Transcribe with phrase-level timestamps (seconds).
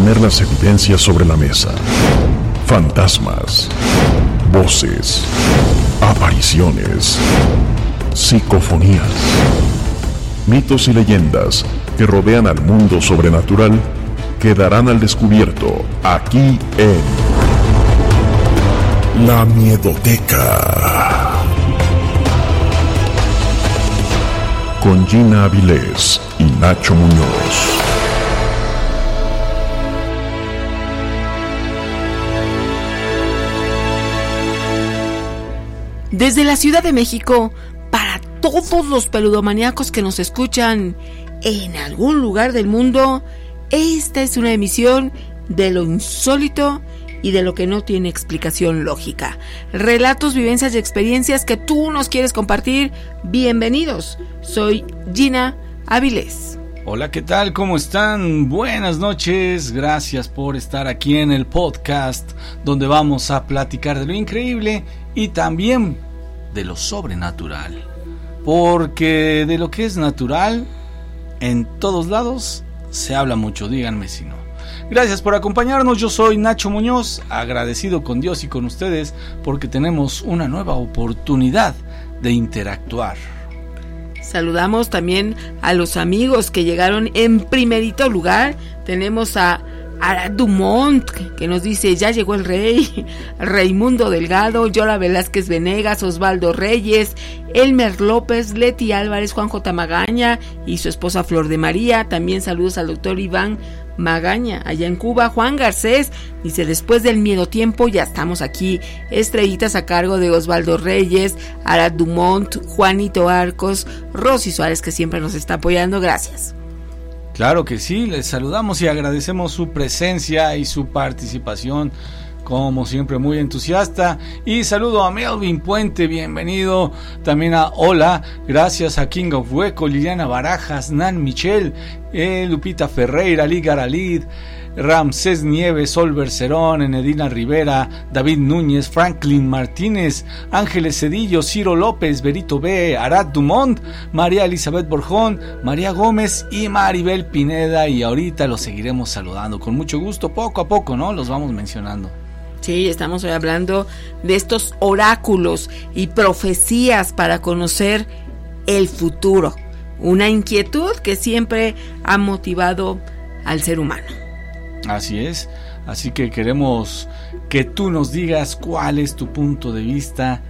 [0.00, 1.70] las evidencias sobre la mesa.
[2.66, 3.68] Fantasmas,
[4.52, 5.22] voces,
[6.00, 7.18] apariciones,
[8.14, 9.10] psicofonías,
[10.46, 11.64] mitos y leyendas
[11.96, 13.78] que rodean al mundo sobrenatural
[14.40, 17.00] quedarán al descubierto aquí en
[19.26, 21.32] La Miedoteca.
[24.82, 27.91] Con Gina Avilés y Nacho Muñoz.
[36.12, 37.54] Desde la Ciudad de México,
[37.90, 40.94] para todos los peludomaníacos que nos escuchan
[41.42, 43.24] en algún lugar del mundo,
[43.70, 45.10] esta es una emisión
[45.48, 46.82] de lo insólito
[47.22, 49.38] y de lo que no tiene explicación lógica.
[49.72, 52.92] Relatos, vivencias y experiencias que tú nos quieres compartir.
[53.24, 54.18] Bienvenidos.
[54.42, 54.84] Soy
[55.14, 55.56] Gina
[55.86, 56.58] Avilés.
[56.84, 57.52] Hola, ¿qué tal?
[57.52, 58.48] ¿Cómo están?
[58.48, 59.70] Buenas noches.
[59.70, 62.32] Gracias por estar aquí en el podcast
[62.64, 64.82] donde vamos a platicar de lo increíble
[65.14, 65.96] y también
[66.52, 67.84] de lo sobrenatural.
[68.44, 70.66] Porque de lo que es natural,
[71.38, 74.34] en todos lados se habla mucho, díganme si no.
[74.90, 79.14] Gracias por acompañarnos, yo soy Nacho Muñoz, agradecido con Dios y con ustedes
[79.44, 81.76] porque tenemos una nueva oportunidad
[82.22, 83.16] de interactuar.
[84.22, 88.56] Saludamos también a los amigos que llegaron en primerito lugar.
[88.84, 89.62] Tenemos a
[90.04, 93.06] a Dumont, que nos dice, ya llegó el rey,
[93.38, 97.14] Raimundo Delgado, Yola Velázquez Venegas, Osvaldo Reyes,
[97.54, 99.72] Elmer López, Leti Álvarez, Juan J.
[99.72, 102.08] Magaña y su esposa Flor de María.
[102.08, 103.58] También saludos al doctor Iván
[103.96, 105.28] Magaña, allá en Cuba.
[105.28, 106.10] Juan Garcés
[106.42, 108.80] dice, después del miedo tiempo ya estamos aquí.
[109.10, 115.34] Estrellitas a cargo de Osvaldo Reyes, Arad Dumont, Juanito Arcos, Rosy Suárez, que siempre nos
[115.34, 116.00] está apoyando.
[116.00, 116.54] Gracias.
[117.34, 121.90] Claro que sí, les saludamos y agradecemos su presencia y su participación.
[122.52, 124.18] Como siempre, muy entusiasta.
[124.44, 126.92] Y saludo a Melvin Puente, bienvenido.
[127.24, 131.72] También a Hola, gracias a King of Hueco, Liliana Barajas, Nan Michel,
[132.12, 134.24] eh, Lupita Ferreira, Liga Garalid.
[134.76, 142.60] Ramsés Nieves, Sol Bercerón, Enedina Rivera, David Núñez, Franklin Martínez, Ángeles Cedillo, Ciro López, Berito
[142.60, 143.80] B, Arad Dumont,
[144.12, 147.88] María Elizabeth Borjón, María Gómez y Maribel Pineda.
[147.88, 151.14] Y ahorita los seguiremos saludando con mucho gusto, poco a poco, ¿no?
[151.14, 152.21] Los vamos mencionando.
[152.62, 153.88] Sí, estamos hablando
[154.22, 158.06] de estos oráculos y profecías para conocer
[158.68, 159.56] el futuro.
[159.98, 161.74] Una inquietud que siempre
[162.04, 163.00] ha motivado
[163.44, 164.06] al ser humano.
[164.86, 165.48] Así es.
[165.88, 167.08] Así que queremos
[167.48, 170.40] que tú nos digas cuál es tu punto de vista,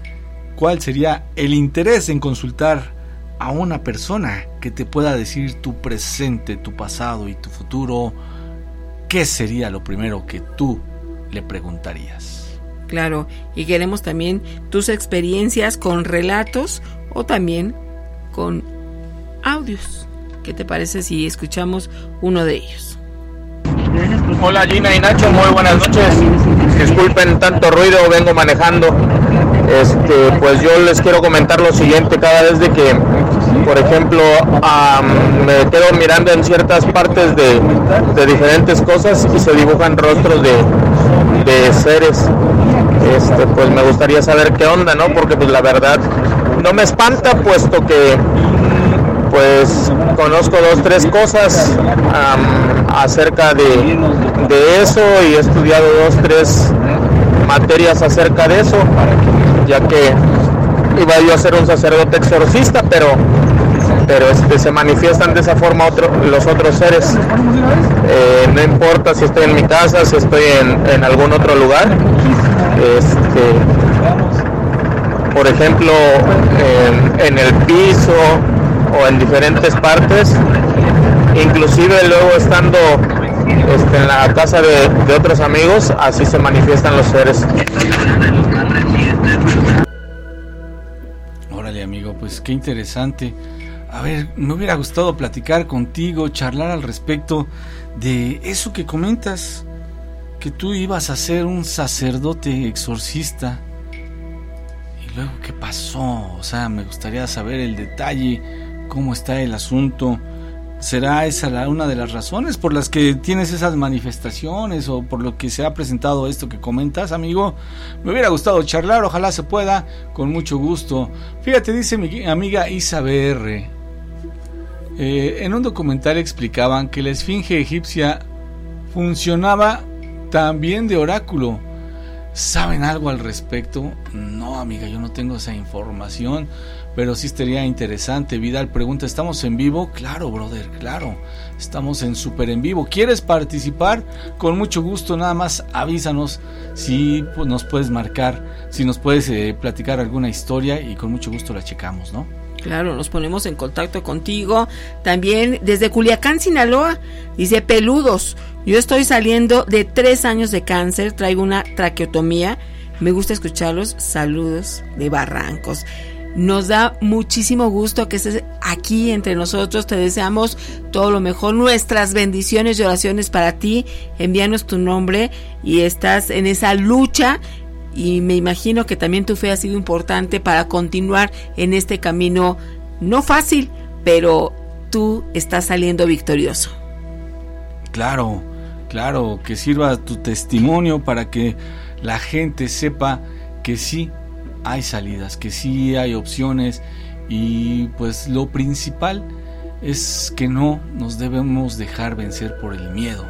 [0.55, 2.93] cuál sería el interés en consultar
[3.39, 8.13] a una persona que te pueda decir tu presente, tu pasado y tu futuro.
[9.09, 10.79] ¿Qué sería lo primero que tú
[11.33, 12.61] le preguntarías?
[12.87, 16.83] Claro, y queremos también tus experiencias con relatos
[17.15, 17.75] o también
[18.33, 18.63] con
[19.43, 20.07] audios.
[20.43, 21.89] ¿Qué te parece si escuchamos
[22.21, 22.99] uno de ellos?
[24.43, 26.17] Hola Gina y Nacho, muy buenas noches.
[26.79, 28.89] Disculpen tanto ruido, vengo manejando.
[29.81, 32.95] Este, pues yo les quiero comentar lo siguiente, cada vez de que,
[33.65, 34.21] por ejemplo,
[35.47, 40.53] me quedo mirando en ciertas partes de, diferentes cosas y se dibujan rostros de,
[41.45, 42.29] de seres,
[43.17, 45.09] este, pues me gustaría saber qué onda, ¿no?
[45.15, 45.99] Porque pues la verdad
[46.63, 48.17] no me espanta puesto que
[49.31, 51.73] pues conozco dos, tres cosas
[52.95, 53.65] acerca de,
[54.49, 56.71] de, eso y he estudiado dos, tres
[57.49, 58.77] materias acerca de eso,
[59.67, 60.13] ya que
[61.01, 63.07] iba yo a ser un sacerdote exorcista, pero
[64.07, 67.17] pero este, se manifiestan de esa forma otro, los otros seres.
[68.09, 71.89] Eh, no importa si estoy en mi casa, si estoy en, en algún otro lugar.
[72.99, 73.43] Este,
[75.35, 75.93] por ejemplo,
[77.19, 78.13] en, el piso,
[79.01, 80.37] o en diferentes partes,
[81.35, 82.79] inclusive luego estando
[83.75, 87.47] este, en la casa de, de otros amigos, así se manifiestan los seres.
[91.51, 93.35] Órale amigo, pues qué interesante.
[93.93, 97.47] A ver, me hubiera gustado platicar contigo, charlar al respecto
[98.01, 99.67] de eso que comentas,
[100.41, 103.61] que tú ibas a ser un sacerdote exorcista.
[103.93, 106.35] Y luego, ¿qué pasó?
[106.39, 108.43] O sea, me gustaría saber el detalle
[108.89, 110.19] cómo está el asunto.
[110.79, 115.37] ¿Será esa una de las razones por las que tienes esas manifestaciones o por lo
[115.37, 117.57] que se ha presentado esto que comentas, amigo?
[118.03, 121.11] Me hubiera gustado charlar, ojalá se pueda, con mucho gusto.
[121.43, 123.82] Fíjate, dice mi amiga Isa BR.
[124.99, 128.21] Eh, en un documental explicaban que la esfinge egipcia
[128.93, 129.81] funcionaba
[130.31, 131.61] también de oráculo.
[132.35, 133.93] ¿Saben algo al respecto?
[134.13, 136.49] No, amiga, yo no tengo esa información
[136.95, 138.39] pero sí estaría interesante.
[138.39, 139.91] Vidal pregunta, ¿estamos en vivo?
[139.93, 141.17] Claro, brother, claro.
[141.59, 142.87] Estamos en súper en vivo.
[142.91, 144.03] ¿Quieres participar?
[144.39, 146.41] Con mucho gusto, nada más avísanos
[146.75, 151.55] si nos puedes marcar, si nos puedes eh, platicar alguna historia y con mucho gusto
[151.55, 152.27] la checamos, ¿no?
[152.63, 154.69] Claro, nos ponemos en contacto contigo.
[155.03, 156.99] También desde Culiacán, Sinaloa,
[157.37, 158.37] dice Peludos.
[158.65, 162.59] Yo estoy saliendo de tres años de cáncer, traigo una traqueotomía.
[163.01, 163.97] Me gusta escucharlos.
[163.99, 165.85] Saludos de Barrancos.
[166.37, 169.87] Nos da muchísimo gusto que estés aquí entre nosotros.
[169.87, 170.57] Te deseamos
[170.91, 171.55] todo lo mejor.
[171.55, 173.85] Nuestras bendiciones y oraciones para ti.
[174.19, 175.31] Envíanos tu nombre
[175.63, 177.41] y estás en esa lucha.
[177.95, 182.57] Y me imagino que también tu fe ha sido importante para continuar en este camino
[183.01, 183.71] no fácil,
[184.05, 184.53] pero
[184.91, 186.71] tú estás saliendo victorioso.
[187.91, 188.43] Claro,
[188.89, 191.57] claro, que sirva tu testimonio para que
[192.03, 193.21] la gente sepa
[193.63, 194.11] que sí
[194.65, 196.83] hay salidas, que sí hay opciones
[197.29, 199.27] y pues lo principal
[199.83, 203.25] es que no nos debemos dejar vencer por el miedo.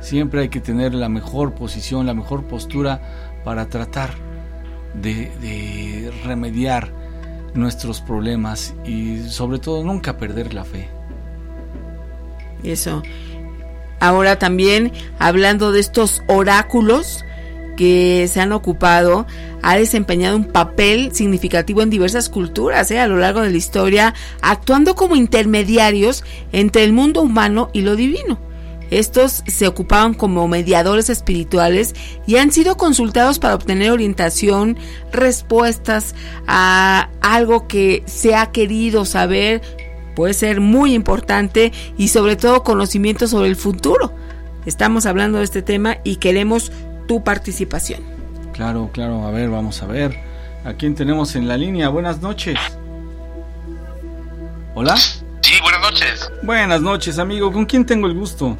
[0.00, 4.10] Siempre hay que tener la mejor posición, la mejor postura para tratar
[4.94, 6.92] de, remediar
[7.54, 10.88] nuestros problemas y sobre todo nunca perder la fe.
[12.62, 13.02] Eso.
[14.00, 17.24] Ahora también hablando de estos oráculos,
[17.76, 19.26] que se han ocupado
[19.62, 22.98] ha desempeñado un papel significativo en diversas culturas ¿eh?
[22.98, 27.96] a lo largo de la historia, actuando como intermediarios entre el mundo humano y lo
[27.96, 28.51] divino.
[28.92, 31.94] Estos se ocupaban como mediadores espirituales
[32.26, 34.76] y han sido consultados para obtener orientación,
[35.10, 36.14] respuestas
[36.46, 39.62] a algo que se ha querido saber,
[40.14, 44.12] puede ser muy importante y sobre todo conocimiento sobre el futuro.
[44.66, 46.70] Estamos hablando de este tema y queremos
[47.08, 48.02] tu participación.
[48.52, 50.20] Claro, claro, a ver, vamos a ver.
[50.66, 51.88] ¿A quién tenemos en la línea?
[51.88, 52.58] Buenas noches.
[54.74, 54.98] ¿Hola?
[54.98, 56.30] Sí, buenas noches.
[56.42, 57.50] Buenas noches, amigo.
[57.50, 58.58] ¿Con quién tengo el gusto?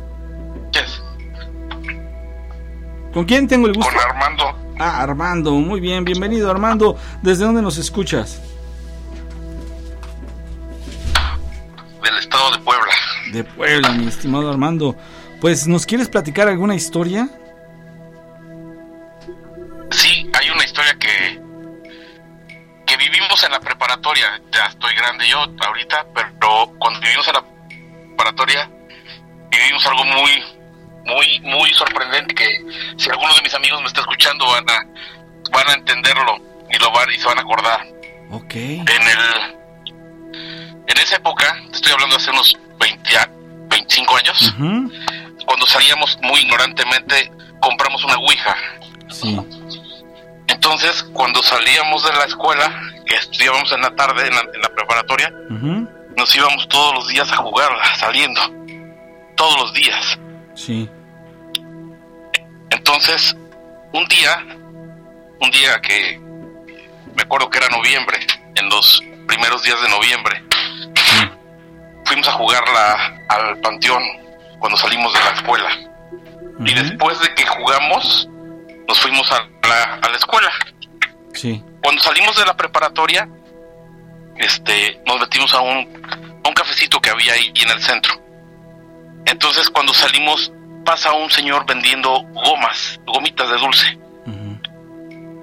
[3.12, 3.92] ¿Con quién tengo el gusto?
[3.92, 4.45] Con Armando.
[4.78, 6.97] Ah, Armando, muy bien, bienvenido Armando.
[7.23, 8.40] ¿Desde dónde nos escuchas?
[12.02, 12.92] Del estado de Puebla.
[13.33, 14.97] De Puebla, mi estimado Armando.
[15.40, 17.28] Pues, ¿nos quieres platicar alguna historia?
[23.02, 27.45] vivimos en la preparatoria, ya estoy grande yo ahorita, pero cuando vivimos en la
[28.09, 28.71] preparatoria
[29.50, 30.31] vivimos algo muy,
[31.04, 32.47] muy, muy sorprendente que
[32.97, 34.87] si algunos de mis amigos me está escuchando van a,
[35.52, 36.40] van a entenderlo
[36.71, 37.87] y lo van y se van a acordar.
[38.30, 38.54] Ok.
[38.54, 39.94] En el,
[40.87, 43.11] en esa época, estoy hablando hace unos 20,
[43.68, 44.54] 25 años,
[45.47, 47.30] cuando salíamos muy ignorantemente,
[47.61, 48.56] compramos una ouija.
[49.11, 49.38] Sí
[50.62, 52.73] entonces, cuando salíamos de la escuela,
[53.04, 55.32] que estudiábamos en la tarde en la, preparatoria,
[56.16, 58.40] nos íbamos todos los días a jugar, saliendo.
[59.35, 60.18] Todos los días.
[60.54, 60.88] Sí.
[62.71, 63.37] Entonces,
[63.92, 64.44] un día,
[65.40, 66.18] un día que
[67.14, 68.18] me acuerdo que era noviembre,
[68.54, 70.42] en los primeros días de noviembre,
[72.04, 72.62] fuimos a jugar
[73.28, 74.02] al panteón
[74.59, 75.71] cuando salimos de la escuela.
[76.64, 78.28] Y después de que jugamos,
[78.87, 80.50] nos fuimos a la, a la escuela.
[81.35, 81.62] Sí.
[81.82, 83.28] Cuando salimos de la preparatoria,
[84.37, 86.04] este, nos metimos a un,
[86.44, 88.14] a un cafecito que había ahí en el centro.
[89.32, 90.52] Entonces cuando salimos
[90.84, 93.98] pasa un señor vendiendo gomas, gomitas de dulce.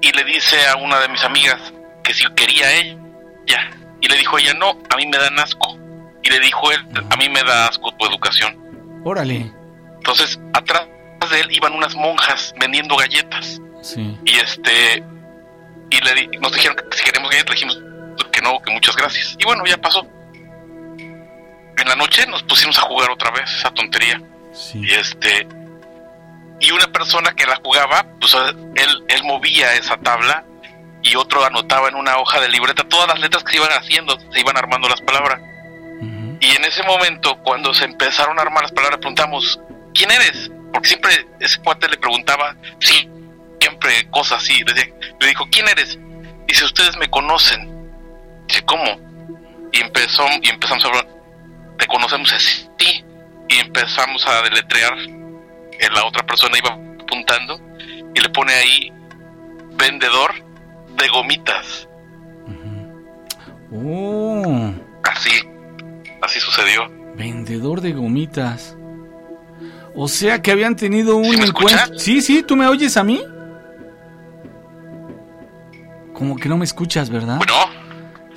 [0.02, 1.60] Y le dice a una de mis amigas
[2.02, 3.70] que si quería ella.
[4.00, 5.76] Y le dijo ella, no, a mí me dan asco.
[6.22, 6.78] Y le dijo él,
[7.10, 8.56] a mí me da asco tu educación.
[9.04, 9.50] Órale.
[9.96, 10.86] Entonces, atrás
[11.30, 13.60] de él iban unas monjas vendiendo galletas.
[13.82, 14.16] Sí.
[14.24, 15.02] Y este,
[15.90, 17.78] y le, di- nos dijeron que si queremos galletas, le dijimos
[18.32, 19.34] que no, que muchas gracias.
[19.38, 20.06] Y bueno, ya pasó.
[21.80, 24.20] En la noche nos pusimos a jugar otra vez esa tontería.
[24.52, 24.80] Sí.
[24.82, 25.46] Y este,
[26.60, 30.44] y una persona que la jugaba, pues él, él movía esa tabla
[31.02, 34.18] y otro anotaba en una hoja de libreta todas las letras que se iban haciendo,
[34.32, 35.40] se iban armando las palabras.
[36.00, 36.38] Ujú.
[36.40, 39.58] Y en ese momento, cuando se empezaron a armar las palabras, preguntamos,
[39.94, 40.50] ¿quién eres?
[40.72, 43.08] Porque siempre ese cuate le preguntaba, sí,
[43.60, 44.62] siempre cosas así.
[44.64, 45.98] Le, le dijo, ¿quién eres?
[46.46, 47.68] Dice, ustedes me conocen.
[48.46, 49.00] Dice, ¿cómo?
[49.72, 51.06] Y, empezó, y empezamos a hablar,
[51.80, 52.30] ¿te conocemos?
[52.32, 53.04] Dice, sí.
[53.48, 54.92] Y empezamos a deletrear.
[54.98, 56.70] Eh, La otra persona iba
[57.02, 57.58] apuntando
[58.14, 58.92] y le pone ahí,
[59.76, 60.30] vendedor
[60.96, 61.88] de gomitas.
[63.72, 64.72] Oh,
[65.04, 65.30] Así,
[66.22, 66.90] así sucedió.
[67.16, 68.76] vendedor de gomitas.
[69.94, 71.98] O sea que habían tenido un ¿Sí me encuentro.
[71.98, 73.22] Sí, sí, ¿tú me oyes a mí?
[76.14, 77.36] Como que no me escuchas, ¿verdad?
[77.38, 77.54] Bueno,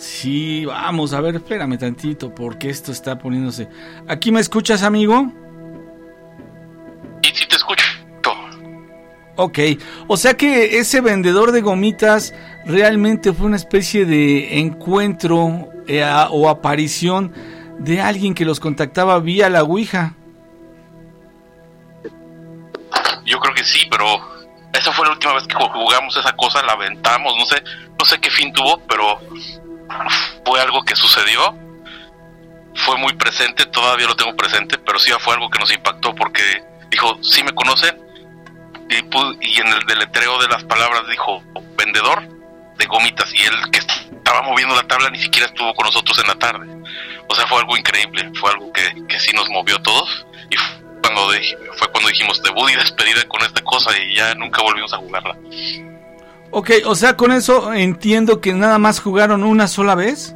[0.04, 3.70] Sí, vamos, a ver, espérame tantito, porque esto está poniéndose.
[4.06, 5.32] ¿Aquí me escuchas, amigo?
[7.22, 7.86] y si te escucho.
[9.38, 9.60] Ok,
[10.08, 16.50] o sea que ese vendedor de gomitas realmente fue una especie de encuentro eh, o
[16.50, 17.34] aparición
[17.80, 20.16] de alguien que los contactaba vía la Ouija.
[23.26, 24.06] Yo creo que sí, pero
[24.74, 27.64] esa fue la última vez que jugamos esa cosa, la aventamos, no sé,
[27.98, 29.18] no sé qué fin tuvo, pero
[30.46, 31.58] fue algo que sucedió.
[32.76, 36.42] Fue muy presente, todavía lo tengo presente, pero sí fue algo que nos impactó porque
[36.90, 38.04] dijo, sí me conocen,
[38.90, 41.44] y, en el deletreo de las palabras dijo,
[41.78, 42.22] vendedor
[42.78, 46.28] de gomitas, y él que estaba moviendo la tabla ni siquiera estuvo con nosotros en
[46.28, 46.68] la tarde.
[47.28, 50.56] O sea, fue algo increíble, fue algo que, sí nos movió a todos, y
[51.02, 51.32] cuando,
[51.78, 55.38] fue cuando dijimos debut y despedida con esta cosa, y ya nunca volvimos a jugarla.
[56.56, 60.36] Ok, o sea, con eso entiendo que nada más jugaron una sola vez.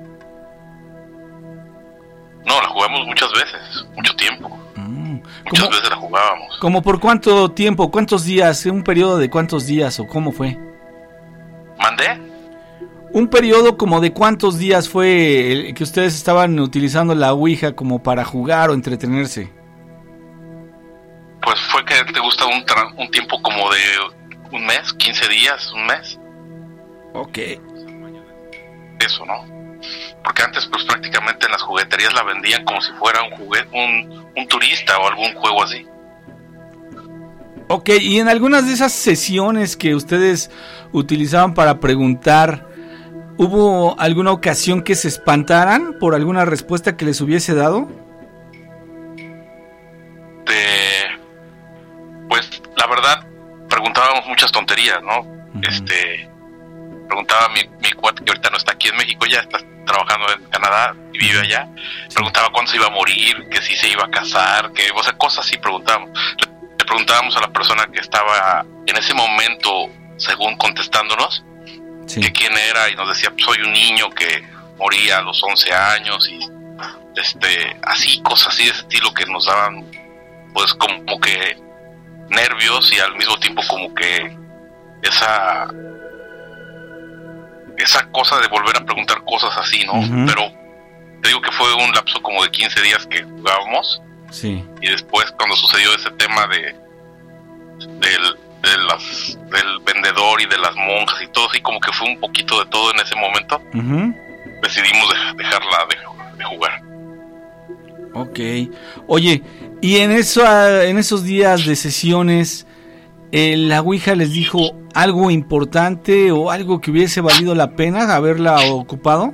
[2.43, 4.49] No, la jugamos muchas veces, mucho tiempo.
[4.75, 6.57] Mm, Muchas ¿Cómo, veces la jugábamos.
[6.59, 7.91] ¿Como por cuánto tiempo?
[7.91, 8.65] ¿Cuántos días?
[8.65, 10.57] ¿Un periodo de cuántos días o cómo fue?
[11.77, 12.19] ¿Mandé?
[13.13, 18.01] ¿Un periodo como de cuántos días fue el que ustedes estaban utilizando la Ouija como
[18.01, 19.53] para jugar o entretenerse?
[21.43, 24.16] Pues fue que te gusta un tiempo como de
[24.51, 26.19] un mes, 15 días, un mes,
[27.13, 27.37] Ok.
[28.99, 29.45] eso, ¿no?
[30.23, 34.25] Porque antes pues prácticamente en las jugueterías la vendían como si fuera un juguete, un,
[34.35, 35.85] un turista o algún juego así.
[37.69, 40.49] Ok, y en algunas de esas sesiones que ustedes
[40.93, 42.65] utilizaban para preguntar,
[43.37, 47.87] ¿hubo alguna ocasión que se espantaran por alguna respuesta que les hubiese dado?
[50.45, 50.86] de
[54.27, 55.25] muchas tonterías no
[55.63, 56.29] este
[57.07, 60.43] preguntaba mi, mi cuate que ahorita no está aquí en México ya está trabajando en
[60.49, 61.65] Canadá y vive allá.
[62.13, 65.13] Preguntaba cuándo se iba a morir que si se iba a casar que o sea
[65.13, 66.09] cosas así preguntábamos.
[66.37, 71.43] Le, preguntábamos a la persona que estaba en ese momento según contestándonos
[72.07, 72.21] Sí.
[72.21, 74.41] que quién era y nos decía "Pues, soy un niño que
[74.77, 76.39] moría a los 11 años y
[77.19, 79.85] este así cosas así de ese estilo que nos daban
[80.53, 81.57] pues como que
[82.29, 84.37] nervios y al mismo tiempo como que
[85.03, 85.67] esa
[87.77, 89.93] esa cosa de volver a preguntar cosas así, ¿no?
[90.25, 90.51] Pero
[91.21, 94.63] te digo que fue un lapso como de 15 días que jugábamos Sí.
[94.81, 96.75] y después cuando sucedió ese tema de
[97.99, 102.07] del de las del vendedor y de las monjas y todo así como que fue
[102.09, 103.61] un poquito de todo en ese momento
[104.63, 106.81] decidimos de- dejarla de, de jugar
[108.13, 108.39] Ok.
[109.07, 109.43] Oye,
[109.81, 110.43] y en, eso,
[110.81, 112.65] en esos días de sesiones,
[113.31, 118.57] eh, ¿la Ouija les dijo algo importante o algo que hubiese valido la pena haberla
[118.71, 119.33] ocupado?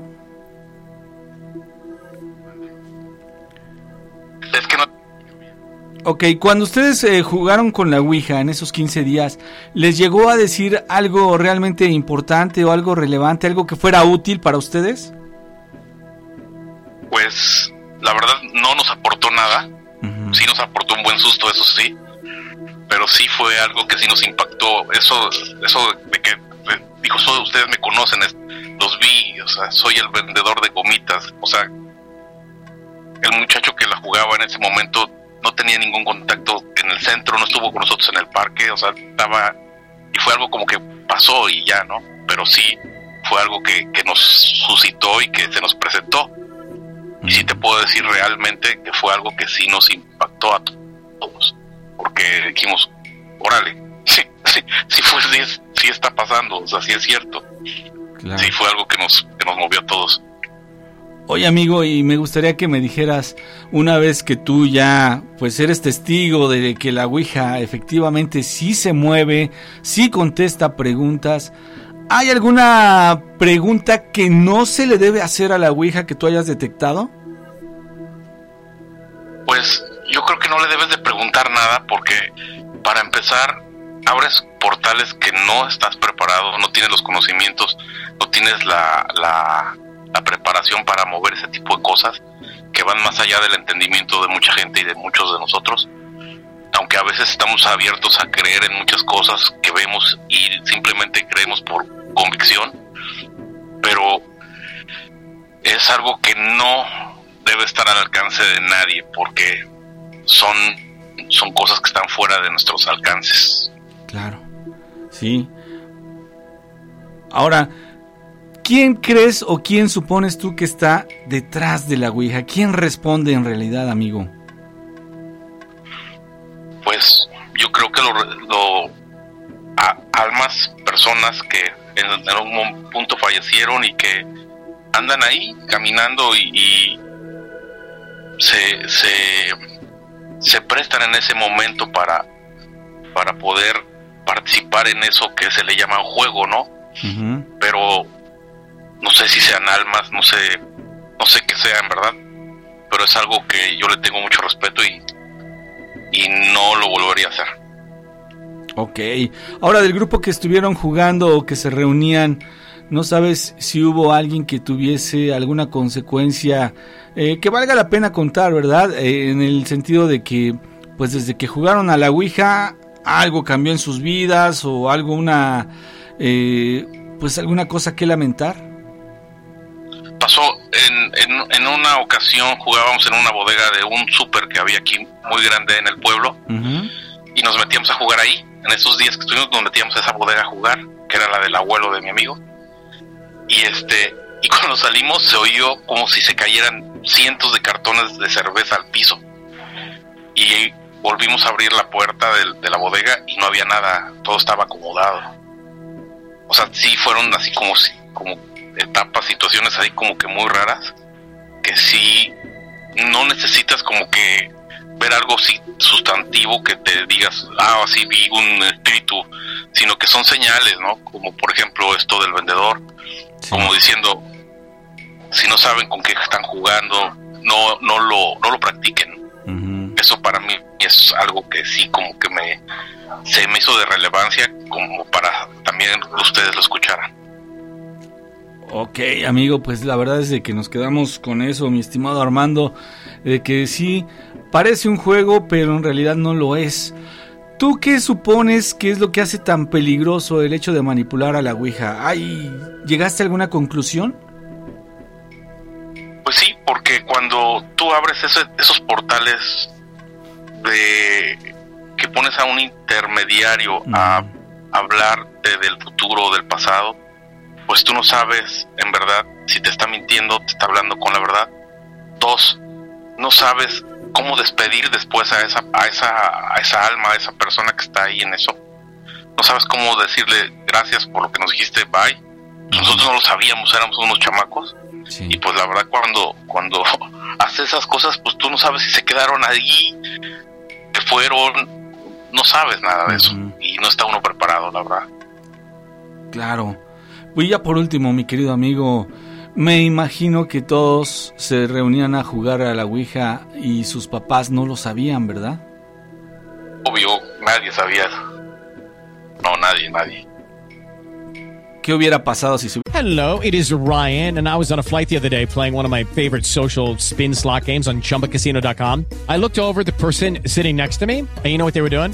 [4.53, 4.83] es que no
[6.05, 9.39] Ok, cuando ustedes eh, jugaron con la Ouija en esos 15 días,
[9.73, 14.57] ¿les llegó a decir algo realmente importante o algo relevante, algo que fuera útil para
[14.57, 15.13] ustedes?
[17.13, 17.71] pues
[18.01, 19.69] la verdad no nos aportó nada.
[20.33, 21.95] Sí nos aportó un buen susto, eso sí,
[22.89, 25.29] pero sí fue algo que sí nos impactó, eso,
[25.65, 28.19] eso de que de- dijo, "So- ustedes me conocen,
[28.79, 31.61] los vi, o sea, soy el vendedor de gomitas, o sea,
[33.21, 35.09] el muchacho que la jugaba en ese momento
[35.41, 38.77] no tenía ningún contacto en el centro, no estuvo con nosotros en el parque, o
[38.77, 39.53] sea, estaba,
[40.13, 42.01] y fue algo como que pasó y ya, ¿no?
[42.27, 42.77] Pero sí,
[43.29, 46.29] fue algo que, que nos suscitó y que se nos presentó.
[47.23, 51.55] Y sí te puedo decir realmente que fue algo que sí nos impactó a todos,
[51.97, 52.89] porque dijimos,
[53.39, 57.43] órale, sí, sí, sí, fue, sí, sí está pasando, o sea, sí es cierto.
[58.37, 60.21] Sí, fue algo que nos, que nos movió a todos.
[61.25, 63.37] Oye amigo, y me gustaría que me dijeras,
[63.71, 68.91] una vez que tú ya pues eres testigo de que la Ouija efectivamente sí se
[68.91, 69.49] mueve,
[69.83, 71.53] sí contesta preguntas,
[72.09, 76.47] ¿hay alguna pregunta que no se le debe hacer a la Ouija que tú hayas
[76.47, 77.09] detectado?
[79.45, 82.15] Pues yo creo que no le debes de preguntar nada porque
[82.83, 83.63] para empezar
[84.05, 87.77] abres portales que no estás preparado, no tienes los conocimientos,
[88.19, 89.75] no tienes la, la,
[90.23, 92.21] preparación para mover ese tipo de cosas
[92.71, 95.89] que van más allá del entendimiento de mucha gente y de muchos de nosotros.
[96.73, 101.61] Aunque a veces estamos abiertos a creer en muchas cosas que vemos y simplemente creemos
[101.61, 102.71] por convicción,
[103.81, 104.21] pero
[105.63, 107.13] es algo que no
[107.45, 109.67] debe estar al alcance de nadie porque
[110.25, 110.55] son,
[111.29, 113.71] son cosas que están fuera de nuestros alcances.
[114.07, 114.39] Claro,
[115.11, 115.47] sí.
[117.31, 117.69] Ahora,
[118.63, 122.43] ¿quién crees o quién supones tú que está detrás de la Ouija?
[122.43, 124.29] ¿Quién responde en realidad, amigo?
[126.83, 127.27] Pues
[127.59, 128.89] yo creo que lo,
[130.13, 134.25] almas, personas que en, algún punto fallecieron y que
[134.93, 136.99] andan ahí caminando y,
[138.39, 139.55] se, se,
[140.39, 142.25] se prestan en ese momento para,
[143.13, 143.75] para poder
[144.25, 146.67] participar en eso que se le llama juego, ¿no?
[147.59, 148.05] Pero
[149.01, 150.59] no sé si sean almas, no sé,
[151.19, 152.13] no sé qué sean, ¿verdad?
[152.89, 155.01] Pero es algo que yo le tengo mucho respeto y,
[156.13, 157.63] y no lo volvería a hacer.
[158.75, 158.99] Ok.
[159.61, 162.39] Ahora, del grupo que estuvieron jugando o que se reunían,
[162.89, 166.73] ¿no sabes si hubo alguien que tuviese alguna consecuencia
[167.15, 168.91] eh, que valga la pena contar, verdad?
[168.97, 170.55] Eh, en el sentido de que,
[170.97, 175.67] pues desde que jugaron a la Ouija, algo cambió en sus vidas o algo, una,
[176.19, 176.85] eh,
[177.19, 178.71] pues alguna cosa que lamentar?
[180.19, 180.41] Pasó
[180.73, 181.11] en,
[181.51, 185.77] en, una ocasión, jugábamos en una bodega de un súper que había aquí muy grande
[185.77, 186.35] en el pueblo
[187.35, 188.45] y nos metíamos a jugar ahí.
[188.63, 191.39] En esos días que estuvimos nos metíamos a esa bodega a jugar, que era la
[191.39, 192.39] del abuelo de mi amigo.
[193.47, 198.29] Y este y cuando salimos se oyó como si se cayeran cientos de cartones de
[198.29, 199.19] cerveza al piso.
[200.35, 202.31] Y volvimos a abrir la puerta
[202.61, 205.21] de, la bodega y no había nada, todo estaba acomodado.
[206.47, 207.73] O sea, sí fueron así como,
[208.13, 208.35] como
[208.77, 210.93] etapas, situaciones ahí como que muy raras,
[211.61, 212.33] que sí
[212.95, 214.51] no necesitas como que
[214.97, 215.35] ver algo
[215.77, 219.15] sustantivo que te digas, ah, así vi un espíritu,
[219.73, 221.03] sino que son señales, ¿no?
[221.03, 222.81] Como por ejemplo esto del vendedor,
[223.49, 224.23] como diciendo,
[225.31, 229.23] si no saben con qué están jugando, no, no, lo, no lo practiquen.
[229.97, 232.59] Eso para mí es algo que sí como que me
[233.25, 237.13] se me hizo de relevancia como para también ustedes lo escucharan.
[238.75, 242.73] Ok, amigo, pues la verdad es de que nos quedamos con eso, mi estimado Armando,
[243.23, 244.03] de que sí
[244.51, 246.95] parece un juego, pero en realidad no lo es.
[247.59, 251.43] ¿Tú qué supones que es lo que hace tan peligroso el hecho de manipular a
[251.43, 252.07] la Ouija?
[252.07, 252.51] ¿Ay,
[252.87, 254.15] ¿Llegaste a alguna conclusión?
[256.23, 258.23] Pues sí, porque cuando tú abres
[258.57, 259.69] esos portales
[260.63, 261.37] de
[261.95, 264.25] que pones a un intermediario a
[264.71, 267.02] hablar del futuro o del pasado,
[267.65, 271.19] pues tú no sabes en verdad si te está mintiendo, te está hablando con la
[271.19, 271.49] verdad.
[272.19, 272.59] Dos,
[273.17, 277.71] no sabes cómo despedir después a esa, a esa, a esa alma, a esa persona
[277.73, 278.55] que está ahí en eso.
[279.35, 282.21] No sabes cómo decirle gracias por lo que nos dijiste, bye.
[282.71, 284.75] Nosotros no lo sabíamos, éramos unos chamacos.
[285.19, 286.83] Y pues la verdad cuando, cuando
[287.39, 289.99] haces esas cosas, pues tú no sabes si se quedaron ahí,
[290.93, 291.53] que fueron,
[292.31, 295.07] no sabes nada de eso y no está uno preparado, la verdad.
[296.31, 296.82] Claro.
[297.35, 299.07] Y ya por último, mi querido amigo,
[299.55, 304.65] me imagino que todos se reunían a jugar a la Ouija y sus papás no
[304.65, 305.59] lo sabían, ¿verdad?
[306.85, 307.09] Obvio,
[307.45, 308.07] nadie sabía.
[309.43, 310.27] No, nadie, nadie.
[311.81, 315.09] ¿Qué hubiera pasado si se Hello, it is Ryan, and I was on a flight
[315.09, 319.05] the other day playing one of my favorite social spin slot games on chumbacasino.com.
[319.27, 321.89] I looked over the person sitting next to me, and you know what they were
[321.89, 322.13] doing?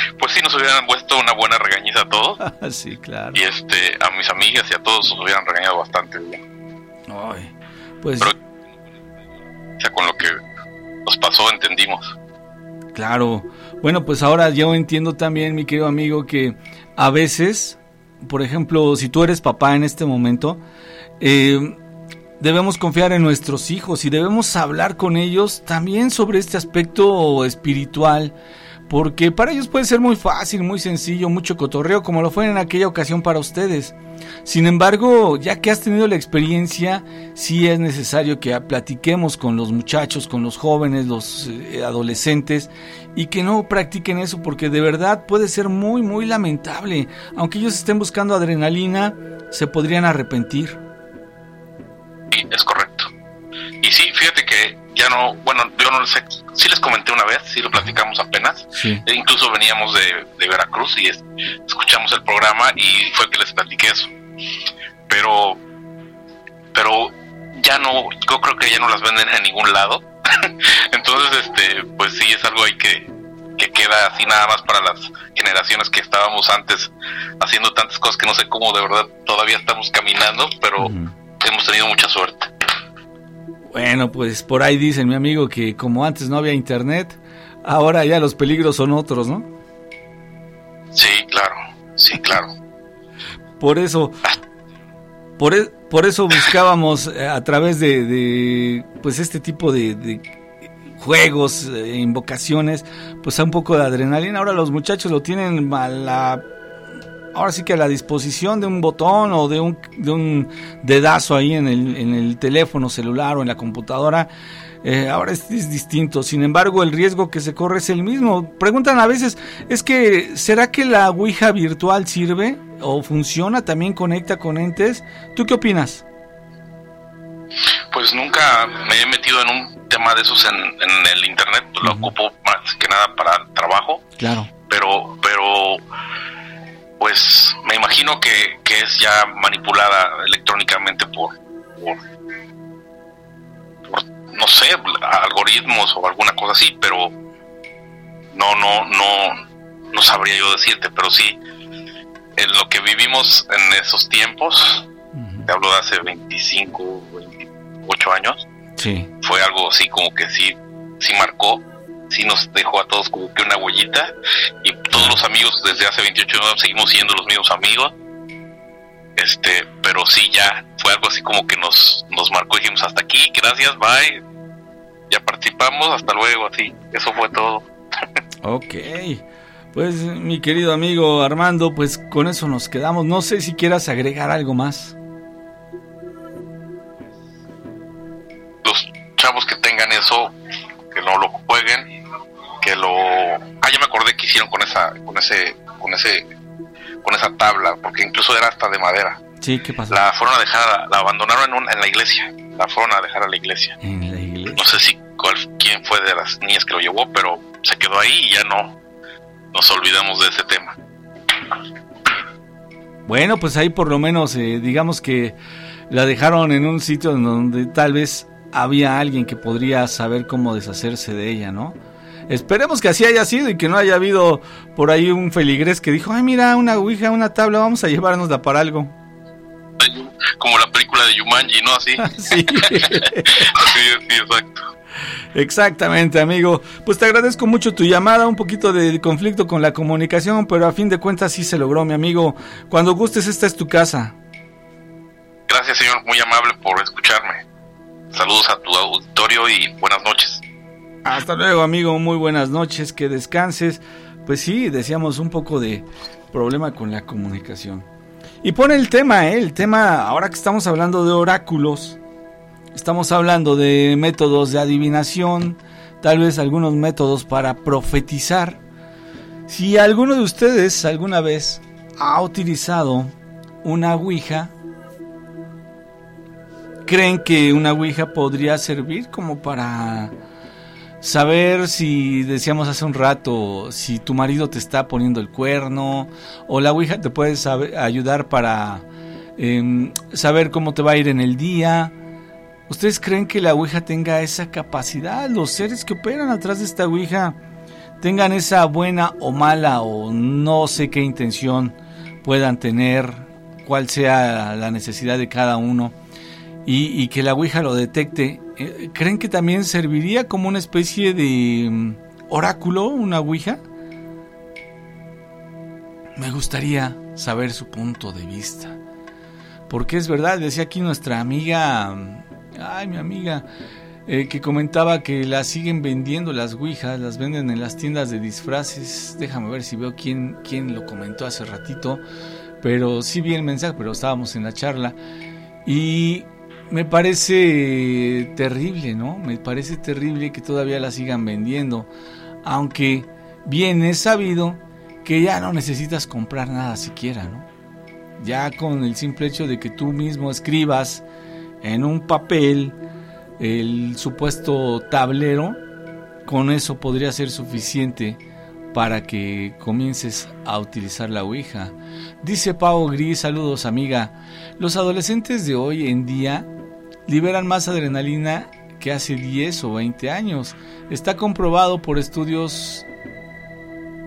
[0.21, 2.37] Pues sí, nos hubieran puesto una buena regañiza a todos.
[2.75, 3.33] sí, claro.
[3.35, 6.87] Y este, a mis amigas y a todos nos hubieran regañado bastante bien.
[7.07, 7.51] Ay,
[8.03, 8.19] pues.
[8.19, 10.27] Pero, o sea, con lo que
[11.05, 12.17] nos pasó, entendimos.
[12.93, 13.43] Claro.
[13.81, 16.55] Bueno, pues ahora yo entiendo también, mi querido amigo, que
[16.95, 17.79] a veces,
[18.29, 20.59] por ejemplo, si tú eres papá en este momento,
[21.19, 21.77] eh,
[22.39, 28.35] debemos confiar en nuestros hijos y debemos hablar con ellos también sobre este aspecto espiritual.
[28.91, 32.57] Porque para ellos puede ser muy fácil, muy sencillo, mucho cotorreo, como lo fue en
[32.57, 33.95] aquella ocasión para ustedes.
[34.43, 37.01] Sin embargo, ya que has tenido la experiencia,
[37.33, 42.69] sí es necesario que platiquemos con los muchachos, con los jóvenes, los eh, adolescentes,
[43.15, 47.07] y que no practiquen eso, porque de verdad puede ser muy, muy lamentable.
[47.37, 49.15] Aunque ellos estén buscando adrenalina,
[49.51, 50.77] se podrían arrepentir.
[52.29, 52.90] Sí, es correcto.
[55.01, 58.67] Ya no, bueno, yo no sé, sí les comenté una vez, sí lo platicamos apenas,
[58.71, 59.01] Sí.
[59.05, 61.23] e incluso veníamos de, de Veracruz y es-
[61.65, 64.07] escuchamos el programa y fue que les platiqué eso.
[65.09, 65.57] Pero,
[66.73, 67.09] pero
[67.61, 70.01] ya no, yo creo que ya no las venden en ningún lado.
[70.91, 73.09] Entonces, este, pues sí es algo ahí que,
[73.57, 74.99] que queda así nada más para las
[75.35, 76.91] generaciones que estábamos antes
[77.39, 81.87] haciendo tantas cosas que no sé cómo de verdad todavía estamos caminando, pero hemos tenido
[81.87, 82.47] mucha suerte.
[83.71, 87.17] Bueno, pues por ahí dicen mi amigo que como antes no había internet,
[87.63, 89.43] ahora ya los peligros son otros, ¿no?
[90.91, 91.55] Sí, claro,
[91.95, 92.47] sí, claro.
[93.59, 94.11] Por eso,
[95.37, 100.21] por, e- por eso buscábamos eh, a través de, de, pues este tipo de, de
[100.99, 102.83] juegos, eh, invocaciones,
[103.23, 104.39] pues un poco de adrenalina.
[104.39, 106.43] Ahora los muchachos lo tienen a la,
[107.35, 110.47] ahora sí que a la disposición de un botón o de un, de un
[110.83, 114.27] dedazo ahí en el, en el teléfono celular o en la computadora.
[114.83, 118.49] Eh, ahora es, es distinto, sin embargo el riesgo que se corre es el mismo.
[118.57, 119.37] Preguntan a veces,
[119.69, 123.63] es que ¿será que la Ouija virtual sirve o funciona?
[123.63, 125.03] ¿También conecta con entes?
[125.35, 126.03] ¿Tú qué opinas?
[127.93, 131.91] Pues nunca me he metido en un tema de esos en, en el internet, lo
[131.91, 134.47] ocupo más que nada para el trabajo, Claro.
[134.69, 135.75] pero, pero,
[137.01, 141.35] pues me imagino que, que es ya manipulada electrónicamente por,
[141.79, 141.97] por,
[143.89, 144.67] por, no sé,
[145.23, 147.09] algoritmos o alguna cosa así, pero
[148.35, 149.45] no, no, no,
[149.91, 151.39] no sabría yo decirte, pero sí,
[152.37, 154.87] en lo que vivimos en esos tiempos,
[155.47, 159.09] te hablo de hace 25, 28 años, Sí.
[159.23, 160.55] fue algo así como que sí,
[160.99, 161.63] sí marcó,
[162.11, 164.13] sí nos dejó a todos como que una huellita
[164.63, 167.93] y todos los amigos desde hace 28 años seguimos siendo los mismos amigos.
[169.15, 173.01] Este, pero sí ya fue algo así como que nos, nos marcó y dijimos hasta
[173.01, 174.23] aquí, gracias, bye.
[175.09, 176.73] Ya participamos, hasta luego, así.
[176.93, 177.63] Eso fue todo.
[178.43, 178.75] Ok.
[179.73, 183.05] Pues mi querido amigo Armando, pues con eso nos quedamos.
[183.05, 184.97] No sé si quieras agregar algo más.
[188.65, 190.33] Los chavos que tengan eso,
[190.93, 191.90] que no lo jueguen,
[192.61, 196.25] que lo ah ya me acordé que hicieron con esa con ese con ese
[197.03, 199.93] con esa tabla porque incluso era hasta de madera Sí, ¿qué pasó?
[199.95, 203.23] la fueron a dejar la abandonaron en, un- en la iglesia la fueron a dejar
[203.23, 204.55] a la iglesia En la iglesia.
[204.57, 207.99] no sé si cuál quién fue de las niñas que lo llevó pero se quedó
[207.99, 208.79] ahí y ya no
[209.53, 210.75] nos olvidamos de ese tema
[213.07, 215.35] Bueno, pues ahí por lo menos eh, digamos que
[215.89, 221.13] la dejaron en un sitio donde tal vez había alguien que podría saber cómo deshacerse
[221.13, 221.73] de ella, ¿no?
[222.29, 224.41] Esperemos que así haya sido y que no haya habido
[224.75, 228.41] por ahí un feligrés que dijo, ay mira, una ouija, una tabla, vamos a llevárnosla
[228.41, 228.87] para algo.
[230.37, 232.45] como la película de Yumanji no así sí sí,
[234.09, 234.71] sí exacto
[235.33, 236.61] Exactamente, amigo.
[236.85, 240.73] Pues te agradezco mucho tu llamada, un poquito de conflicto con la comunicación, pero a
[240.73, 242.35] fin de cuentas sí se logró, mi amigo.
[242.69, 244.13] Cuando gustes, esta es tu casa.
[245.47, 247.45] Gracias, señor, muy amable por escucharme.
[248.11, 250.41] Saludos a tu auditorio y buenas noches.
[251.03, 251.97] Hasta luego, amigo.
[251.99, 252.93] Muy buenas noches.
[252.93, 253.81] Que descanses.
[254.25, 255.83] Pues sí, decíamos un poco de
[256.31, 257.83] problema con la comunicación.
[258.43, 259.37] Y pone el tema, ¿eh?
[259.37, 261.99] el tema, ahora que estamos hablando de oráculos,
[262.73, 265.57] estamos hablando de métodos de adivinación,
[266.01, 268.59] tal vez algunos métodos para profetizar.
[269.47, 271.61] Si alguno de ustedes alguna vez
[271.99, 273.05] ha utilizado
[273.63, 274.49] una Ouija,
[276.87, 280.09] ¿creen que una Ouija podría servir como para
[281.01, 286.07] saber si decíamos hace un rato si tu marido te está poniendo el cuerno
[286.47, 287.35] o la ouija te puede
[287.77, 288.81] ayudar para
[289.37, 291.91] em, saber cómo te va a ir en el día.
[292.69, 296.87] Ustedes creen que la ouija tenga esa capacidad los seres que operan atrás de esta
[296.87, 297.35] ouija
[297.99, 301.73] tengan esa buena o mala o no sé qué intención
[302.23, 303.11] puedan tener
[303.67, 305.91] cuál sea la necesidad de cada uno
[306.65, 308.40] y, y que la ouija lo detecte
[308.93, 311.95] ¿Creen que también serviría como una especie de mm,
[312.29, 313.59] oráculo, una Ouija?
[316.17, 318.77] Me gustaría saber su punto de vista.
[319.69, 322.23] Porque es verdad, decía aquí nuestra amiga, mm,
[322.59, 323.45] ay mi amiga,
[324.07, 328.19] eh, que comentaba que las siguen vendiendo las Ouijas, las venden en las tiendas de
[328.19, 329.15] disfraces.
[329.19, 331.99] Déjame ver si veo quién, quién lo comentó hace ratito.
[332.61, 334.93] Pero sí vi el mensaje, pero estábamos en la charla.
[335.65, 336.25] Y
[336.71, 339.17] me parece terrible, ¿no?
[339.17, 341.87] Me parece terrible que todavía la sigan vendiendo.
[342.43, 343.05] Aunque
[343.45, 344.55] bien es sabido
[345.03, 347.43] que ya no necesitas comprar nada siquiera, ¿no?
[348.23, 351.03] Ya con el simple hecho de que tú mismo escribas
[351.61, 352.71] en un papel
[353.39, 355.55] el supuesto tablero,
[356.25, 358.17] con eso podría ser suficiente
[358.73, 361.71] para que comiences a utilizar la Ouija.
[362.23, 364.13] Dice Pau Gris, saludos amiga.
[364.59, 366.45] Los adolescentes de hoy en día
[367.07, 370.55] liberan más adrenalina que hace 10 o 20 años.
[370.89, 372.85] Está comprobado por estudios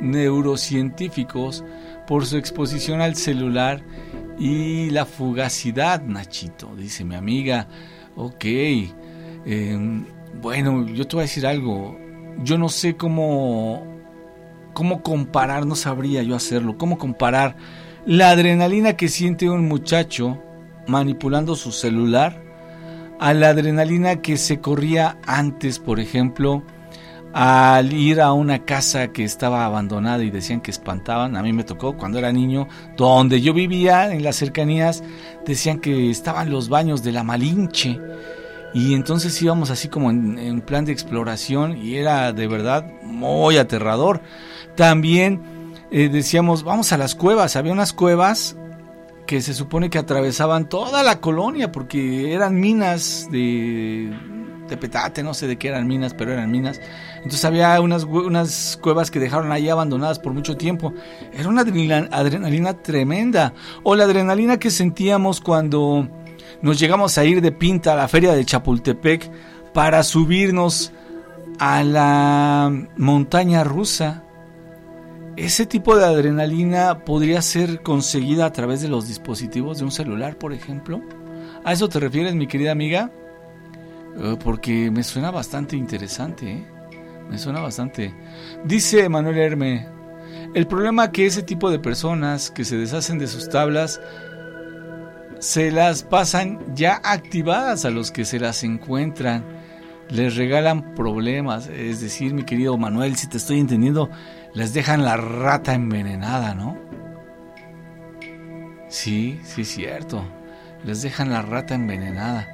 [0.00, 1.64] neurocientíficos
[2.06, 3.82] por su exposición al celular
[4.38, 7.68] y la fugacidad, Nachito, dice mi amiga.
[8.16, 8.44] Ok,
[9.46, 10.04] em,
[10.40, 11.98] bueno, yo te voy a decir algo.
[12.42, 13.86] Yo no sé cómo,
[14.72, 17.56] cómo comparar, no sabría yo hacerlo, cómo comparar
[18.06, 20.42] la adrenalina que siente un muchacho
[20.86, 22.43] manipulando su celular
[23.18, 26.62] a la adrenalina que se corría antes, por ejemplo,
[27.34, 31.36] al ir a una casa que estaba abandonada y decían que espantaban.
[31.36, 35.02] A mí me tocó cuando era niño, donde yo vivía, en las cercanías,
[35.44, 37.98] decían que estaban los baños de la Malinche.
[38.72, 44.20] Y entonces íbamos así como en, plan de exploración y era de verdad muy aterrador.
[44.76, 45.42] También
[45.90, 47.56] eh, decíamos, vamos a las cuevas.
[47.56, 48.56] Había unas cuevas
[49.26, 54.12] que se supone que atravesaban toda la colonia porque eran minas de,
[54.80, 56.80] petate, no sé de qué eran minas, pero eran minas.
[57.16, 60.92] Entonces había unas, unas cuevas que dejaron ahí abandonadas por mucho tiempo.
[61.32, 63.54] Era una adrenalina, tremenda.
[63.82, 66.08] O la adrenalina que sentíamos cuando
[66.60, 69.30] nos llegamos a ir de pinta a la feria de Chapultepec
[69.72, 70.92] para subirnos
[71.58, 74.23] a la montaña rusa
[75.36, 80.38] ese tipo de adrenalina podría ser conseguida a través de los dispositivos de un celular,
[80.38, 81.02] por ejemplo.
[81.64, 83.10] ¿A eso te refieres, mi querida amiga?
[84.16, 86.66] Eh, porque me suena bastante interesante, ¿eh?
[87.28, 88.14] Me suena bastante.
[88.64, 89.88] Dice Manuel Herme,
[90.54, 94.00] el problema que ese tipo de personas que se deshacen de sus tablas
[95.38, 99.44] se las pasan ya activadas a los que se las encuentran.
[100.10, 101.66] Les regalan problemas.
[101.68, 104.10] Es decir, mi querido Manuel, si te estoy entendiendo,
[104.54, 106.78] les dejan la rata envenenada, ¿no?
[108.88, 110.24] Sí, sí es cierto.
[110.84, 112.48] Les dejan la rata envenenada.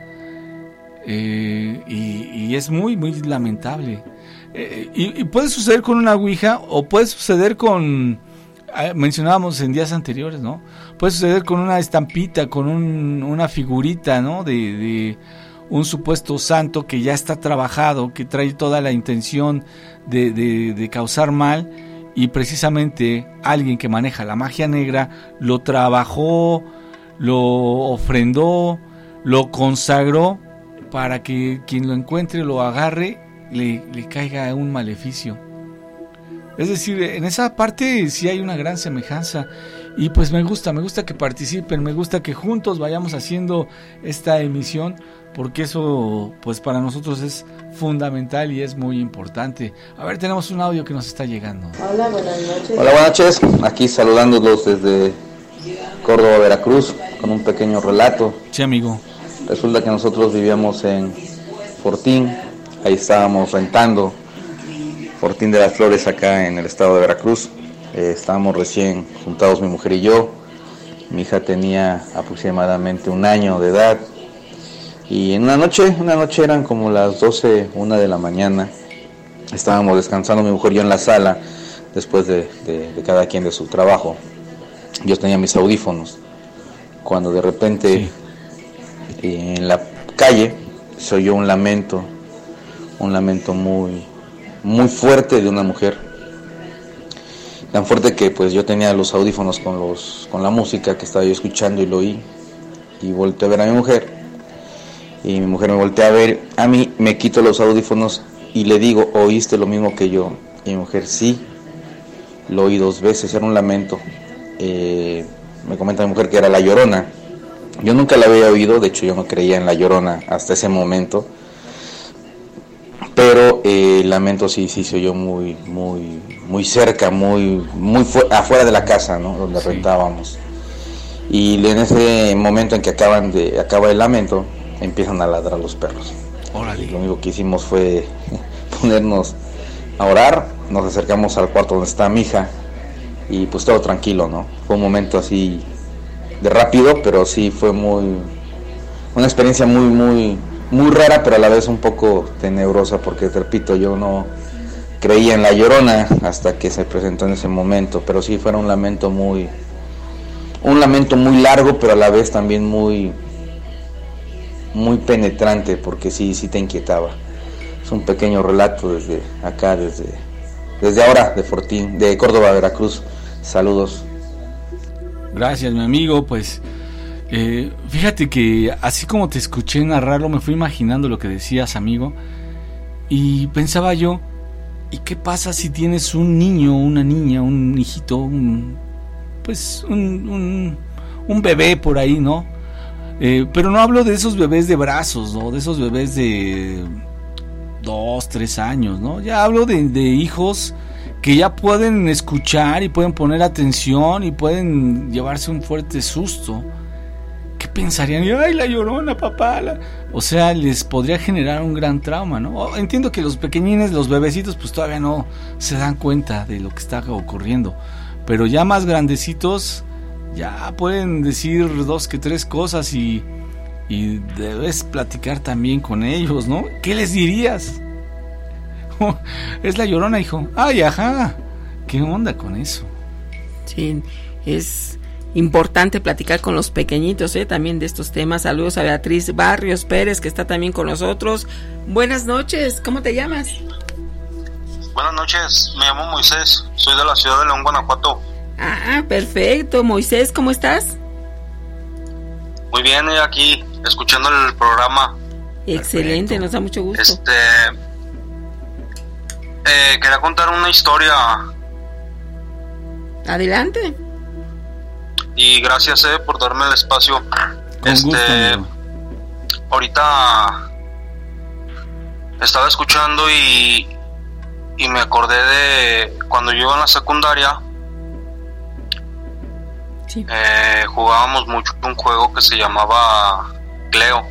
[1.07, 4.03] Eh, y, es muy, muy lamentable.
[4.55, 8.19] Eh, y, puede suceder con una Ouija o puede suceder con...
[8.73, 10.63] Ah, mencionábamos en días anteriores, ¿no?
[10.99, 14.43] Puede suceder con una estampita, con una figurita, ¿no?
[14.43, 15.19] De, de,
[15.69, 19.65] un supuesto santo que ya está trabajado, que trae toda la intención
[20.07, 21.71] de causar mal
[22.15, 26.65] y precisamente alguien que maneja la magia negra lo trabajó,
[27.19, 28.79] lo ofrendó,
[29.25, 30.39] lo consagró
[30.91, 33.21] para que quien lo encuentre, lo agarre,
[33.53, 35.39] le, le caiga un maleficio.
[36.59, 39.47] Es decir, en esa parte sí hay una gran semejanza
[39.97, 43.67] y pues me gusta, me gusta que participen, me gusta que juntos vayamos haciendo
[44.03, 44.97] esta emisión
[45.35, 49.73] porque eso pues para nosotros es fundamental y es muy importante.
[49.97, 51.69] A ver, tenemos un audio que nos está llegando.
[51.93, 52.71] Hola, buenas noches.
[52.71, 53.41] Hola, buenas noches.
[53.63, 55.13] Aquí saludándolos desde
[56.05, 56.95] Córdoba, Veracruz.
[57.21, 58.33] con un pequeño relato.
[58.51, 58.99] Sí, amigo.
[59.47, 61.13] Resulta que nosotros vivíamos en
[61.83, 62.35] Fortín,
[62.85, 64.13] ahí estábamos rentando
[65.21, 67.51] Fortín de las Flores acá en el estado de Veracruz.
[67.95, 70.31] Eh, estábamos recién juntados mi mujer y yo.
[71.11, 73.99] Mi hija tenía aproximadamente un año de edad.
[75.11, 78.71] Y en una noche, una noche eran como las 12, una de la mañana.
[79.53, 81.37] Estábamos descansando mi mujer y yo en la sala
[81.93, 82.49] después de,
[83.05, 84.17] cada quien de su trabajo.
[85.05, 86.19] Yo tenía mis audífonos.
[87.03, 88.09] Cuando de repente
[89.21, 89.83] en la
[90.15, 90.55] calle
[90.97, 92.05] se oyó un lamento,
[93.01, 94.05] un lamento muy,
[94.63, 95.99] muy fuerte de una mujer.
[97.73, 101.25] Tan fuerte que pues yo tenía los audífonos con, los, con la música que estaba
[101.25, 102.21] yo escuchando y lo oí.
[103.03, 104.20] Y volteé a ver a mi mujer.
[105.25, 106.41] Y mi mujer me voltea a ver.
[106.57, 108.23] A mí me quito los audífonos
[108.55, 110.33] y le digo, ¿oíste lo mismo que yo?
[110.65, 111.41] Y mi mujer, sí.
[112.49, 113.99] Lo oí dos veces, era un lamento.
[114.59, 115.25] Eh,
[115.69, 117.07] me comenta mi mujer que era la llorona.
[117.83, 120.69] Yo nunca la había oído, de hecho yo no creía en la llorona hasta ese
[120.69, 121.27] momento
[123.21, 128.65] pero eh, el lamento sí, sí se oyó muy, muy, muy cerca, muy, muy afuera
[128.65, 129.37] de la casa, ¿no?
[129.37, 130.39] Donde rentábamos.
[131.29, 134.47] Y en ese momento en que acaban de, acaba el lamento,
[134.81, 136.13] empiezan a ladrar los perros.
[136.53, 138.07] lo único que hicimos fue
[138.81, 139.35] ponernos
[139.99, 142.49] a orar, nos acercamos al cuarto donde está mi hija
[143.29, 144.47] y pues todo tranquilo, ¿no?
[144.67, 145.61] Fue un momento así
[146.41, 148.17] de rápido, pero sí fue muy,
[149.15, 150.39] una experiencia muy, muy,
[150.71, 154.27] muy rara, pero a la vez un poco tenebrosa, porque te repito, yo no
[155.01, 158.69] creía en la llorona hasta que se presentó en ese momento, pero sí fue un
[158.69, 159.49] lamento muy,
[160.63, 163.13] un lamento muy largo, pero a la vez también muy,
[164.75, 167.11] muy penetrante, porque sí, sí te inquietaba.
[167.83, 170.07] Es un pequeño relato desde acá, desde,
[170.81, 173.03] desde ahora, de Fortín, de Córdoba, Veracruz.
[173.43, 174.05] Saludos.
[175.35, 176.61] Gracias, mi amigo, pues
[177.31, 182.13] eh, fíjate que así como te escuché narrarlo, me fui imaginando lo que decías, amigo,
[183.09, 184.21] y pensaba yo,
[184.91, 188.77] ¿y qué pasa si tienes un niño, una niña, un hijito, un,
[189.45, 190.77] pues un,
[191.29, 192.45] un, bebé por ahí, ¿no?
[193.21, 195.51] Eh, pero no hablo de esos bebés de brazos, ¿no?
[195.51, 196.85] De esos bebés de
[197.83, 199.21] dos, tres años, ¿no?
[199.21, 200.75] Ya hablo de, hijos
[201.21, 206.65] que ya pueden escuchar y pueden poner atención y pueden llevarse un fuerte susto
[207.61, 208.23] ¿qué pensarían?
[208.43, 209.63] Ay, la llorona, papá.
[210.13, 212.75] O sea, les podría generar un gran trauma, ¿no?
[212.75, 215.27] Entiendo que los pequeñines, los bebecitos, pues todavía no
[215.59, 217.77] se dan cuenta de lo que está ocurriendo.
[218.25, 219.85] Pero ya más grandecitos,
[220.35, 223.23] ya pueden decir dos que tres cosas y,
[223.89, 226.65] y debes platicar también con ellos, ¿no?
[226.83, 227.81] ¿Qué les dirías?
[229.63, 230.47] es la llorona, hijo.
[230.57, 231.35] Ay, ajá.
[231.87, 232.85] ¿Qué onda con eso?
[233.65, 234.03] Sí,
[234.47, 234.99] es
[235.35, 237.47] importante platicar con los pequeñitos ¿eh?
[237.47, 238.43] también de estos temas.
[238.43, 241.47] Saludos a Beatriz Barrios Pérez que está también con nosotros.
[241.87, 243.49] Buenas noches, ¿cómo te llamas?
[244.93, 248.21] Buenas noches, me llamo Moisés, soy de la ciudad de León, Guanajuato.
[248.61, 249.83] Ah, perfecto.
[249.83, 250.97] Moisés, ¿cómo estás?
[252.73, 255.17] Muy bien, aquí escuchando el programa.
[255.67, 257.03] Excelente, nos da mucho gusto.
[257.03, 257.33] Este,
[259.65, 261.15] eh, quería contar una historia.
[263.27, 263.95] Adelante
[265.41, 267.23] y gracias eh, por darme el espacio.
[267.85, 268.59] este,
[269.71, 270.71] ahorita
[272.41, 273.89] estaba escuchando y,
[274.77, 277.59] y me acordé de cuando yo iba en la secundaria.
[280.17, 283.53] Eh, jugábamos mucho un juego que se llamaba
[283.91, 284.27] Cleo.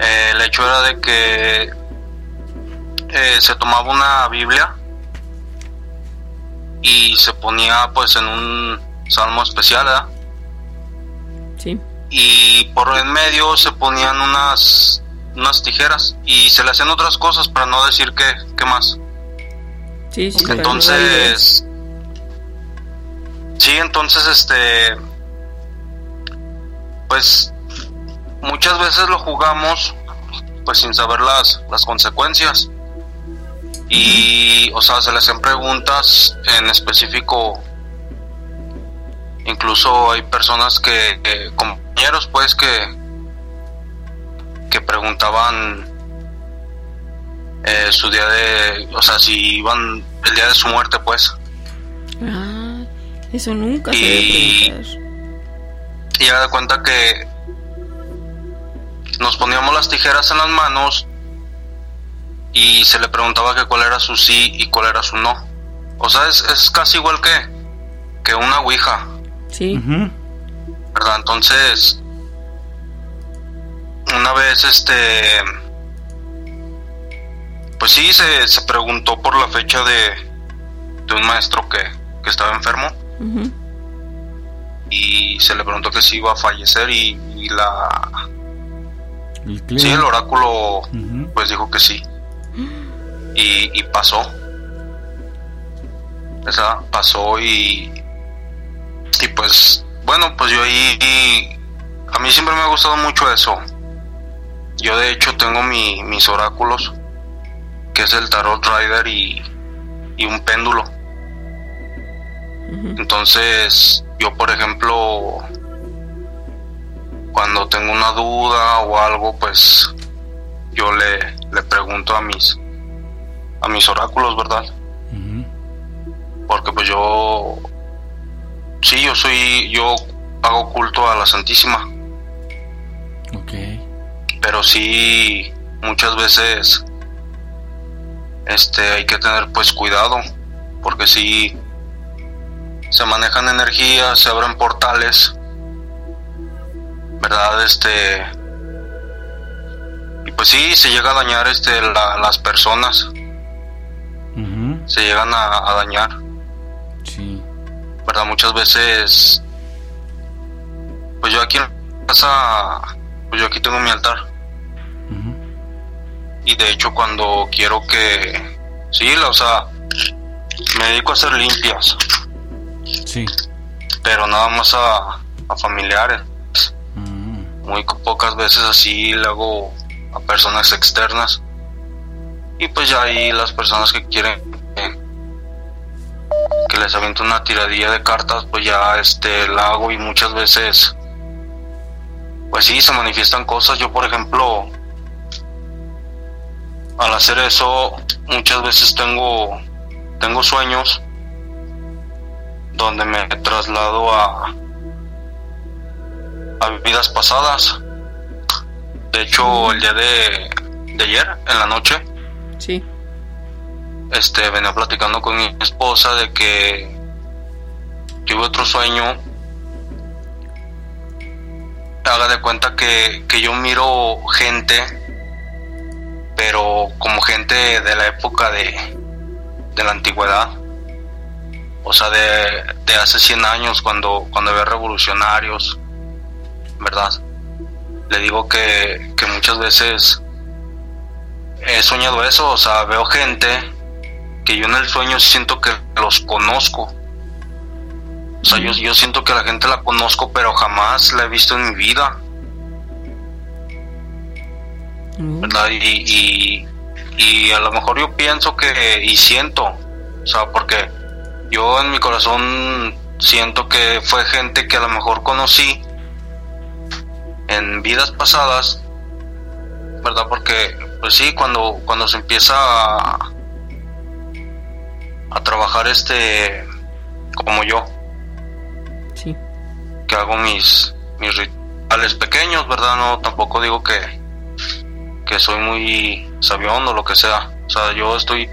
[0.00, 1.70] Eh, el hecho era de que
[3.40, 4.74] se tomaba una Biblia
[6.82, 10.06] y se ponía pues en un salmo especial, ¿verdad?
[11.58, 11.78] Sí.
[12.08, 15.02] Y por en medio se ponían unas
[15.36, 18.24] unas tijeras y se le hacían otras cosas para no decir qué,
[18.56, 18.98] qué más.
[20.10, 20.44] Sí, sí.
[20.48, 21.64] Entonces,
[23.60, 24.96] sí, entonces este,
[27.08, 27.52] pues
[28.42, 29.94] muchas veces lo jugamos
[30.64, 32.70] pues sin saber las, las consecuencias
[33.90, 37.60] y, o sea, se le hacen preguntas en específico.
[39.44, 42.96] Incluso hay personas que, compañeros, pues, que,
[44.70, 45.88] que preguntaban
[47.64, 51.34] eh, su día de, o sea, si iban el día de su muerte, pues.
[52.22, 52.49] Ah,
[53.32, 54.98] eso nunca y, se
[56.18, 57.26] Y ya de cuenta que
[59.20, 61.06] nos poníamos las tijeras en las manos
[62.52, 65.46] y se le preguntaba que cuál era su sí y cuál era su no.
[65.98, 67.30] O sea, es, es casi igual que,
[68.24, 69.06] que una ouija.
[69.48, 69.80] Sí.
[70.94, 71.16] ¿Verdad?
[71.18, 72.00] Entonces,
[74.16, 74.94] una vez este
[77.78, 80.10] pues sí se, se preguntó por la fecha de,
[81.06, 81.78] de un maestro que,
[82.22, 82.99] que estaba enfermo
[84.90, 88.28] y se le preguntó que si iba a fallecer y, y la
[89.46, 90.82] El sí el oráculo
[91.34, 92.02] pues dijo que sí.
[93.34, 94.22] Y, y pasó.
[96.46, 97.92] Esa pasó y
[99.22, 101.58] y pues bueno pues yo ahí
[102.12, 103.58] a mí siempre me ha gustado mucho eso.
[104.78, 106.92] Yo de hecho tengo mi, mis oráculos
[107.94, 109.42] que es el tarot rider y,
[110.16, 110.84] y un péndulo
[112.70, 115.38] entonces yo por ejemplo
[117.32, 119.92] cuando tengo una duda o algo pues
[120.72, 121.18] yo le,
[121.52, 122.58] le pregunto a mis
[123.60, 124.64] a mis oráculos verdad
[126.46, 127.58] porque pues yo
[128.82, 129.94] sí yo soy yo
[130.42, 131.88] hago culto a la santísima.
[133.36, 133.52] Ok.
[134.42, 135.52] pero sí
[135.82, 136.84] muchas veces
[138.46, 140.16] este hay que tener pues cuidado
[140.82, 141.56] porque si
[142.90, 145.34] se manejan energías se abren portales
[147.20, 148.26] verdad este
[150.26, 153.08] y pues sí se llega a dañar este la- las personas.
[154.86, 156.10] Se llegan a, a dañar.
[157.04, 157.42] Sí.
[158.06, 159.42] verdad muchas veces
[161.20, 162.80] pues yo aquí en casa
[163.28, 164.26] pues yo aquí tengo mi altar.
[166.44, 168.58] Y de hecho cuando quiero que
[168.90, 169.64] sí la- o sea
[170.78, 171.96] me dedico a hacer limpias
[173.06, 173.26] Sí.
[174.02, 175.18] pero nada más a,
[175.48, 176.20] a familiares.
[177.62, 179.72] Muy co- pocas veces así le hago
[180.14, 181.40] a personas externas.
[182.58, 184.40] Y pues ya ahí las personas que quieren
[184.74, 184.98] que,
[186.68, 190.94] que les aviento una tiradilla de cartas pues ya este la hago y muchas veces
[192.50, 193.78] pues sí se manifiestan cosas.
[193.78, 194.68] Yo por ejemplo
[196.98, 199.58] al hacer eso muchas veces tengo
[200.20, 201.00] tengo sueños
[202.72, 204.54] donde me traslado a
[206.60, 207.78] a vidas pasadas.
[209.12, 210.50] De hecho el día de,
[210.94, 212.02] de ayer en la noche
[212.58, 212.84] Sí.
[214.12, 216.96] este venía platicando con mi esposa de que
[218.26, 219.16] tuve otro sueño.
[222.04, 224.84] Haga de cuenta que, que yo miro gente
[226.36, 228.74] pero como gente de la época de,
[229.74, 230.48] de la antigüedad
[231.82, 235.78] o sea de, de hace 100 años cuando cuando había revolucionarios
[236.78, 237.10] verdad
[238.10, 240.20] le digo que, que muchas veces
[241.66, 243.48] he soñado eso, o sea, veo gente
[244.44, 246.92] que yo en el sueño siento que los conozco.
[248.42, 251.54] O sea, yo, yo siento que la gente la conozco, pero jamás la he visto
[251.54, 252.16] en mi vida.
[255.18, 255.68] ¿Verdad?
[255.70, 256.68] Y, y,
[257.18, 260.90] y a lo mejor yo pienso que, y siento, o sea, porque
[261.50, 265.82] yo en mi corazón siento que fue gente que a lo mejor conocí
[267.48, 268.80] en vidas pasadas,
[270.02, 270.26] ¿verdad?
[270.28, 273.18] Porque, pues sí, cuando, cuando se empieza a,
[275.30, 276.64] a trabajar este,
[277.34, 277.84] como yo,
[279.14, 279.36] Sí.
[280.06, 282.96] que hago mis, mis rituales pequeños, ¿verdad?
[282.96, 284.00] No, tampoco digo que,
[285.26, 287.50] que soy muy sabión o lo que sea.
[287.66, 288.48] O sea, yo estoy,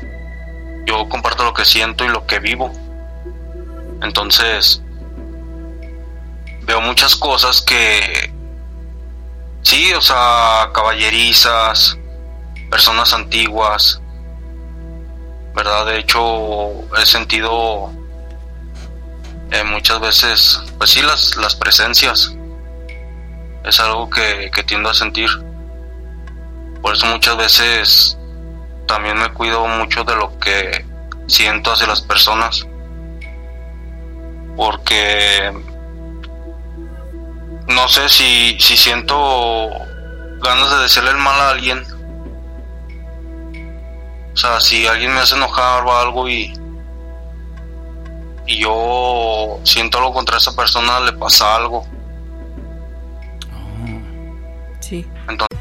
[0.86, 2.72] yo comparto lo que siento y lo que vivo.
[4.02, 4.82] Entonces,
[6.64, 8.34] veo muchas cosas que,
[9.64, 11.98] sí, o sea, caballerizas,
[12.70, 14.02] personas antiguas,
[15.56, 15.86] ¿verdad?
[15.86, 16.72] De hecho,
[17.02, 17.92] he sentido
[19.52, 22.34] eh, muchas veces, pues sí, las, las presencias.
[23.64, 25.30] Es algo que, que tiendo a sentir.
[26.82, 28.18] Por eso muchas veces
[28.88, 30.86] también me cuido mucho de lo que
[31.28, 32.66] siento hacia las personas.
[34.58, 35.54] Porque
[37.68, 39.70] no sé si, si siento
[40.42, 41.84] ganas de decirle el mal a alguien.
[44.34, 46.54] O sea, si alguien me hace enojar o algo y,
[48.46, 51.86] y yo siento algo contra esa persona, le pasa algo.
[54.80, 55.06] Sí.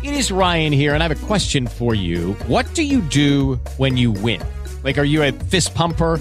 [0.03, 2.36] It is Ryan here, and I have a question for you.
[2.47, 4.40] What do you do when you win?
[4.84, 6.20] Like, are you a fist pumper,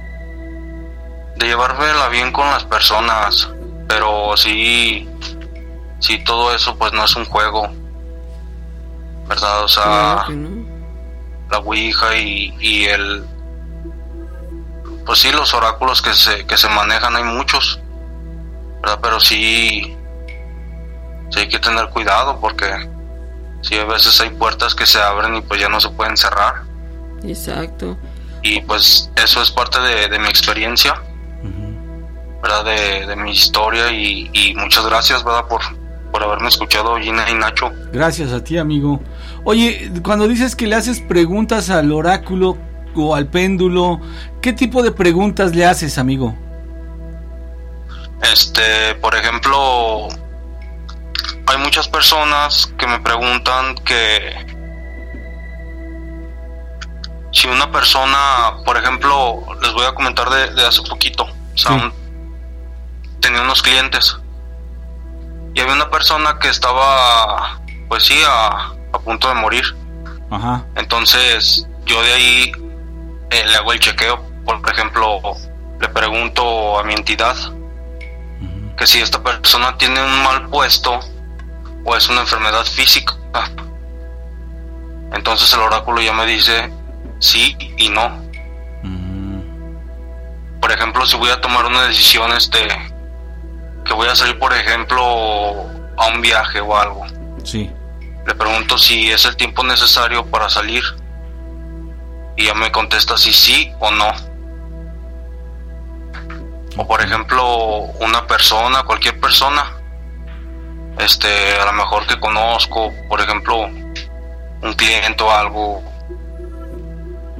[1.41, 3.49] de llevármela bien con las personas,
[3.87, 5.09] pero sí,
[5.99, 7.67] sí todo eso pues no es un juego,
[9.27, 9.63] ¿verdad?
[9.63, 10.65] O sea, Claro que no.
[11.49, 13.25] la Ouija y, y el...
[15.05, 17.79] Pues sí, los oráculos que se, que se manejan hay muchos,
[18.81, 18.99] ¿verdad?
[19.01, 19.97] Pero sí,
[21.31, 22.67] sí hay que tener cuidado porque
[23.61, 26.61] sí a veces hay puertas que se abren y pues ya no se pueden cerrar.
[27.23, 27.97] Exacto.
[28.43, 30.93] Y pues eso es parte de, de mi experiencia,
[32.41, 32.65] ¿verdad?
[32.65, 35.45] De, de mi historia y, y muchas gracias, ¿verdad?
[35.47, 35.61] Por,
[36.11, 37.71] por haberme escuchado, Gina y Nacho.
[37.93, 38.99] Gracias a ti, amigo.
[39.43, 42.57] Oye, cuando dices que le haces preguntas al oráculo
[42.95, 44.01] o al péndulo,
[44.41, 46.35] ¿qué tipo de preguntas le haces, amigo?
[48.31, 50.07] Este, por ejemplo,
[51.47, 54.35] hay muchas personas que me preguntan que
[57.31, 58.17] si una persona,
[58.65, 62.00] por ejemplo, les voy a comentar de, de hace poquito, o sea, un-
[63.21, 64.17] tenía unos clientes
[65.53, 69.63] y había una persona que estaba, pues sí, a, a punto de morir.
[70.29, 70.65] Ajá.
[70.75, 72.51] Entonces, yo de ahí
[73.31, 74.21] eh, le hago el chequeo.
[74.45, 75.21] Por ejemplo,
[75.79, 77.35] le pregunto a mi entidad
[78.77, 80.99] que si esta persona tiene un mal puesto
[81.85, 83.13] o es una enfermedad física.
[85.13, 86.71] Entonces el oráculo ya me dice
[87.19, 88.21] sí y no.
[90.61, 92.67] Por ejemplo, si voy a tomar una decisión, este,
[93.85, 95.01] que voy a salir, por ejemplo,
[95.97, 97.05] a un viaje o algo.
[97.43, 97.69] Sí.
[98.25, 100.83] Le pregunto si es el tiempo necesario para salir.
[102.37, 104.11] Y ya me contesta si sí o no.
[106.77, 107.57] O por ejemplo,
[107.99, 109.77] una persona, cualquier persona,
[110.99, 115.83] este, a lo mejor que conozco, por ejemplo, un cliente o algo,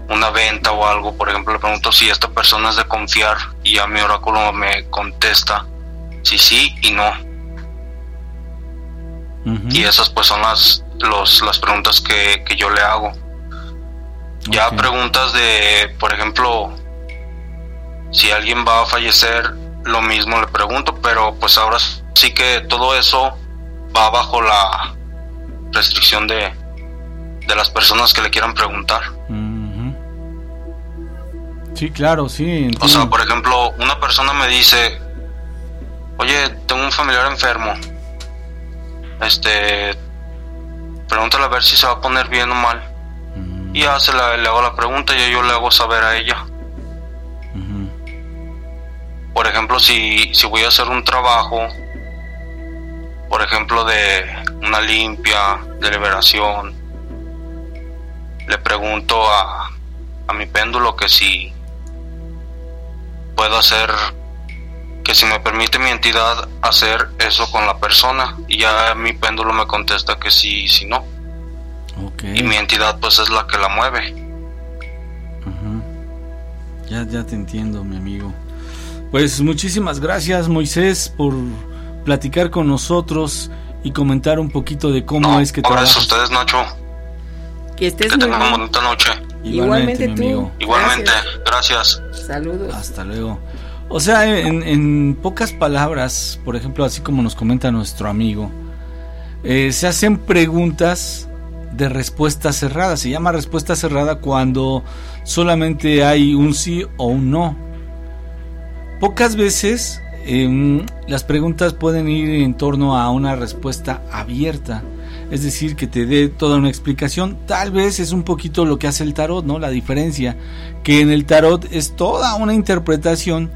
[0.10, 3.76] una venta o algo, por ejemplo, le pregunto si esta persona es de confiar y
[3.76, 5.66] ya mi oráculo me contesta
[6.24, 7.12] si sí y no.
[9.70, 13.12] Y esas pues son las, los, las preguntas que, que yo le hago.
[14.50, 16.74] Ya preguntas de, por ejemplo,
[18.12, 19.54] si alguien va a fallecer,
[19.84, 21.78] lo mismo le pregunto, pero pues ahora
[22.16, 23.36] sí que todo eso
[23.96, 24.96] va bajo la
[25.72, 26.52] restricción de,
[27.48, 29.02] de las personas que le quieran preguntar.
[31.74, 32.70] Sí, claro, sí.
[32.80, 35.00] O sea, por ejemplo, una persona me dice,
[36.22, 37.74] oye, tengo un familiar enfermo.
[39.22, 39.96] Este,
[41.10, 42.82] pregúntale a ver si se va a poner bien o mal.
[43.74, 46.46] Y ya se la- le hago la pregunta y yo le hago saber a ella.
[49.34, 51.68] Por ejemplo, si, si voy a hacer un trabajo,
[53.30, 54.26] por ejemplo, de
[54.62, 56.76] una limpia, de liberación,
[58.48, 59.72] le pregunto a,
[60.28, 61.54] a mi péndulo que si
[63.36, 63.90] puedo hacer,
[65.12, 68.38] que si me permite mi entidad hacer eso con la persona.
[68.48, 71.04] Y ya mi péndulo me contesta que sí, si no.
[72.24, 74.16] Y mi entidad pues es la que la mueve.
[76.90, 78.34] Ya, ya te entiendo, mi amigo.
[79.12, 81.34] Pues muchísimas gracias, Moisés, por
[82.06, 83.52] platicar con nosotros
[83.84, 86.30] y comentar un poquito de cómo es que Gracias a trabajas.
[86.30, 86.66] ustedes, Nacho.
[87.76, 88.54] Que estés Que muy tengan bien.
[88.54, 89.12] una bonita noche.
[89.44, 90.22] Igualmente mi tú.
[90.22, 90.52] amigo.
[90.60, 91.12] Igualmente,
[91.46, 92.02] gracias.
[92.26, 92.74] Saludos.
[92.74, 93.38] Hasta luego.
[93.94, 98.50] O sea, en, pocas palabras, por ejemplo, así como nos comenta nuestro amigo,
[99.44, 101.28] eh, se hacen preguntas
[101.74, 102.96] de respuesta cerrada.
[102.96, 104.82] Se llama respuesta cerrada cuando
[105.26, 107.58] solamente hay un sí o un no.
[109.02, 114.84] Pocas veces em, las preguntas pueden ir en torno a una respuesta abierta.
[115.32, 117.38] Es decir, que te dé toda una explicación.
[117.48, 119.58] Tal vez es un poquito lo que hace el tarot, ¿no?
[119.60, 120.36] La diferencia.
[120.84, 123.50] Que en el tarot es toda una interpretación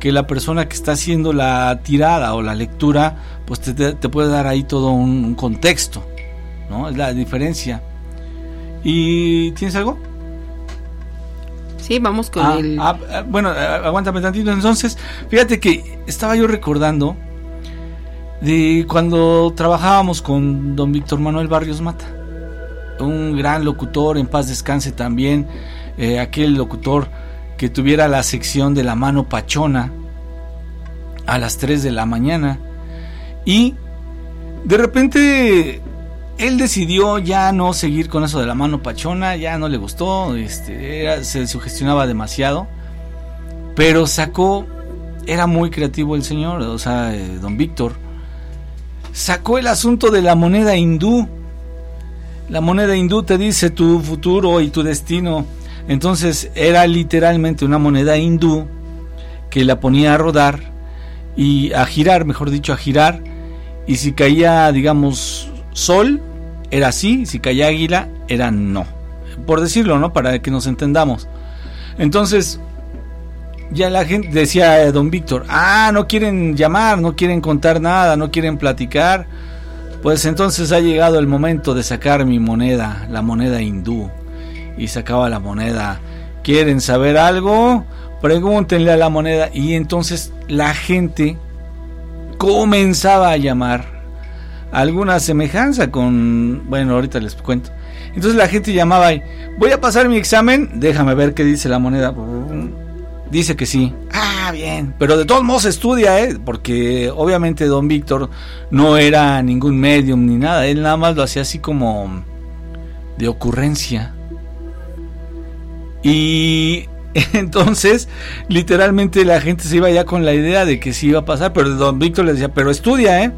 [0.00, 3.16] que la persona que está haciendo la tirada o la lectura,
[3.46, 6.02] pues te, te puede dar ahí todo un, un contexto,
[6.70, 6.88] ¿no?
[6.88, 7.82] Es la diferencia.
[8.82, 9.98] ¿Y tienes algo?
[11.78, 12.78] Sí, vamos con Ah, el...
[12.80, 14.50] ah, bueno, aguántame tantito.
[14.52, 14.96] Entonces,
[15.28, 17.16] fíjate que estaba yo recordando
[18.40, 22.06] de cuando trabajábamos con don Víctor Manuel Barrios Mata,
[23.00, 25.46] un gran locutor, en paz descanse también,
[25.96, 27.08] eh, aquel locutor
[27.56, 29.92] que tuviera la sección de la mano pachona
[31.26, 32.58] a las 3 de la mañana.
[33.44, 33.74] Y
[34.64, 35.82] de repente
[36.38, 40.36] él decidió ya no seguir con eso de la mano pachona, ya no le gustó,
[40.36, 42.68] este, se sugestionaba demasiado,
[43.74, 44.64] pero sacó,
[45.26, 47.92] era muy creativo el señor, o sea, eh, don Víctor,
[49.12, 51.28] sacó el asunto de la moneda hindú.
[52.48, 55.44] La moneda hindú te dice tu futuro y tu destino.
[55.88, 58.66] Entonces era literalmente una moneda hindú
[59.50, 60.60] que la ponía a rodar
[61.36, 63.22] y a girar, mejor dicho, a girar.
[63.86, 66.20] Y si caía, digamos, sol,
[66.70, 68.86] era sí, si caía águila, era no.
[69.46, 70.12] Por decirlo, ¿no?
[70.12, 71.28] Para que nos entendamos.
[71.96, 72.60] Entonces,
[73.70, 78.16] ya la gente decía eh, don Víctor, ah, no quieren llamar, no quieren contar nada,
[78.16, 79.26] no quieren platicar.
[80.02, 84.10] Pues entonces ha llegado el momento de sacar mi moneda, la moneda hindú.
[84.76, 86.00] Y sacaba la moneda.
[86.44, 87.84] ¿Quieren saber algo?
[88.22, 89.50] Pregúntenle a la moneda.
[89.52, 91.36] Y entonces la gente
[92.38, 93.84] comenzaba a llamar.
[94.70, 96.62] Alguna semejanza con...
[96.68, 97.70] Bueno, ahorita les cuento.
[98.14, 99.22] Entonces la gente llamaba y...
[99.58, 100.70] Voy a pasar mi examen.
[100.74, 102.14] Déjame ver qué dice la moneda.
[103.30, 103.92] Dice que sí.
[104.12, 104.94] Ah, bien.
[104.98, 106.38] Pero de todos modos estudia, ¿eh?
[106.42, 108.30] Porque obviamente don Víctor
[108.70, 110.66] no era ningún medium ni nada.
[110.66, 112.24] Él nada más lo hacía así como
[113.18, 114.14] de ocurrencia.
[116.02, 116.86] Y
[117.34, 118.08] entonces,
[118.48, 121.52] literalmente la gente se iba ya con la idea de que sí iba a pasar.
[121.52, 123.32] Pero don Víctor le decía, pero estudia, ¿eh?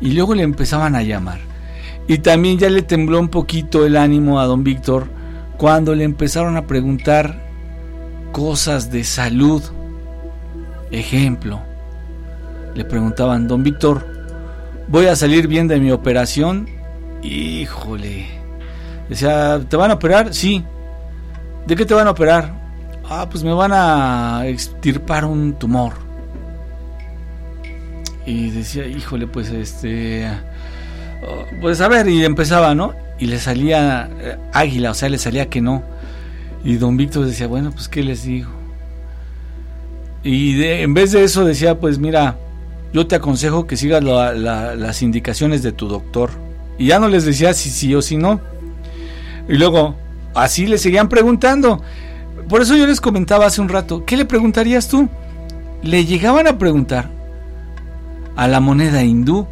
[0.00, 1.40] Y luego le empezaban a llamar.
[2.08, 5.08] Y también ya le tembló un poquito el ánimo a don Víctor
[5.58, 7.49] cuando le empezaron a preguntar
[8.32, 9.62] cosas de salud.
[10.90, 11.60] Ejemplo,
[12.74, 14.06] le preguntaban, don Víctor,
[14.88, 16.68] ¿voy a salir bien de mi operación?
[17.22, 18.26] Híjole.
[19.08, 20.34] Decía, ¿te van a operar?
[20.34, 20.64] Sí.
[21.66, 22.54] ¿De qué te van a operar?
[23.08, 25.94] Ah, pues me van a extirpar un tumor.
[28.24, 30.28] Y decía, híjole, pues este...
[31.26, 32.94] oh, Pues a ver, y empezaba, ¿no?
[33.18, 35.82] Y le salía eh, águila, o sea, le salía que no.
[36.64, 38.50] Y don Víctor decía, bueno, pues ¿qué les digo?
[40.22, 42.36] Y en vez de eso decía, pues mira,
[42.92, 46.30] yo te aconsejo que sigas la- la- las indicaciones de tu doctor.
[46.78, 48.40] Y ya no les decía si sí o si no.
[49.48, 49.94] Y luego,
[50.34, 51.82] así le seguían preguntando.
[52.48, 55.08] Por eso yo les comentaba hace un rato, ¿qué le preguntarías tú?
[55.82, 57.08] Le llegaban a preguntar
[58.36, 59.46] a la moneda hindú,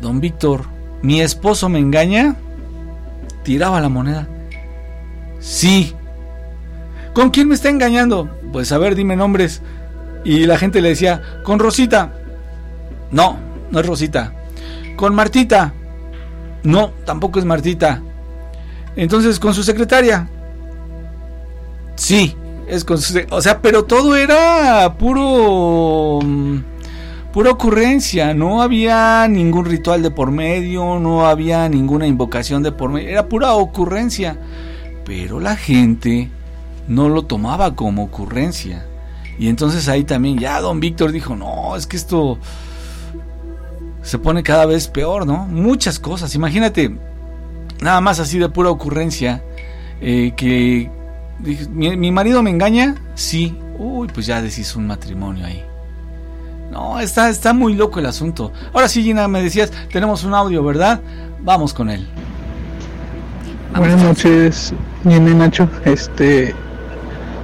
[0.00, 0.64] don Víctor,
[1.02, 2.36] ¿mi esposo me engaña?
[3.42, 4.28] Tiraba la moneda.
[5.40, 5.94] Sí.
[7.14, 8.30] ¿Con quién me está engañando?
[8.52, 9.62] Pues a ver, dime nombres.
[10.24, 12.12] Y la gente le decía, con Rosita.
[13.10, 13.38] No,
[13.70, 14.32] no es Rosita.
[14.96, 15.72] Con Martita.
[16.62, 18.02] No, tampoco es Martita.
[18.96, 20.28] Entonces, con su secretaria.
[21.96, 22.36] Sí,
[22.68, 23.18] es con su...
[23.30, 26.20] O sea, pero todo era puro...
[26.22, 26.58] mm,
[27.32, 32.90] Pura ocurrencia, no había ningún ritual de por medio, no había ninguna invocación de por
[32.90, 34.36] medio, era pura ocurrencia.
[35.04, 36.28] Pero la gente
[36.88, 38.86] no lo tomaba como ocurrencia.
[39.38, 42.38] Y entonces ahí también ya don Víctor dijo, no, es que esto
[44.02, 45.46] se pone cada vez peor, ¿no?
[45.46, 46.94] Muchas cosas, imagínate,
[47.80, 49.42] nada más así de pura ocurrencia,
[50.00, 50.90] eh, que
[51.38, 52.96] dije, ¿mi, mi marido me engaña?
[53.14, 55.64] Sí, uy, pues ya deshizo un matrimonio ahí.
[56.70, 58.52] No, está, está muy loco el asunto.
[58.72, 61.00] Ahora sí, Gina, me decías, tenemos un audio, ¿verdad?
[61.42, 62.06] Vamos con él.
[63.76, 64.72] Buenas noches,
[65.02, 65.68] Gina y Nacho.
[65.84, 66.54] Este,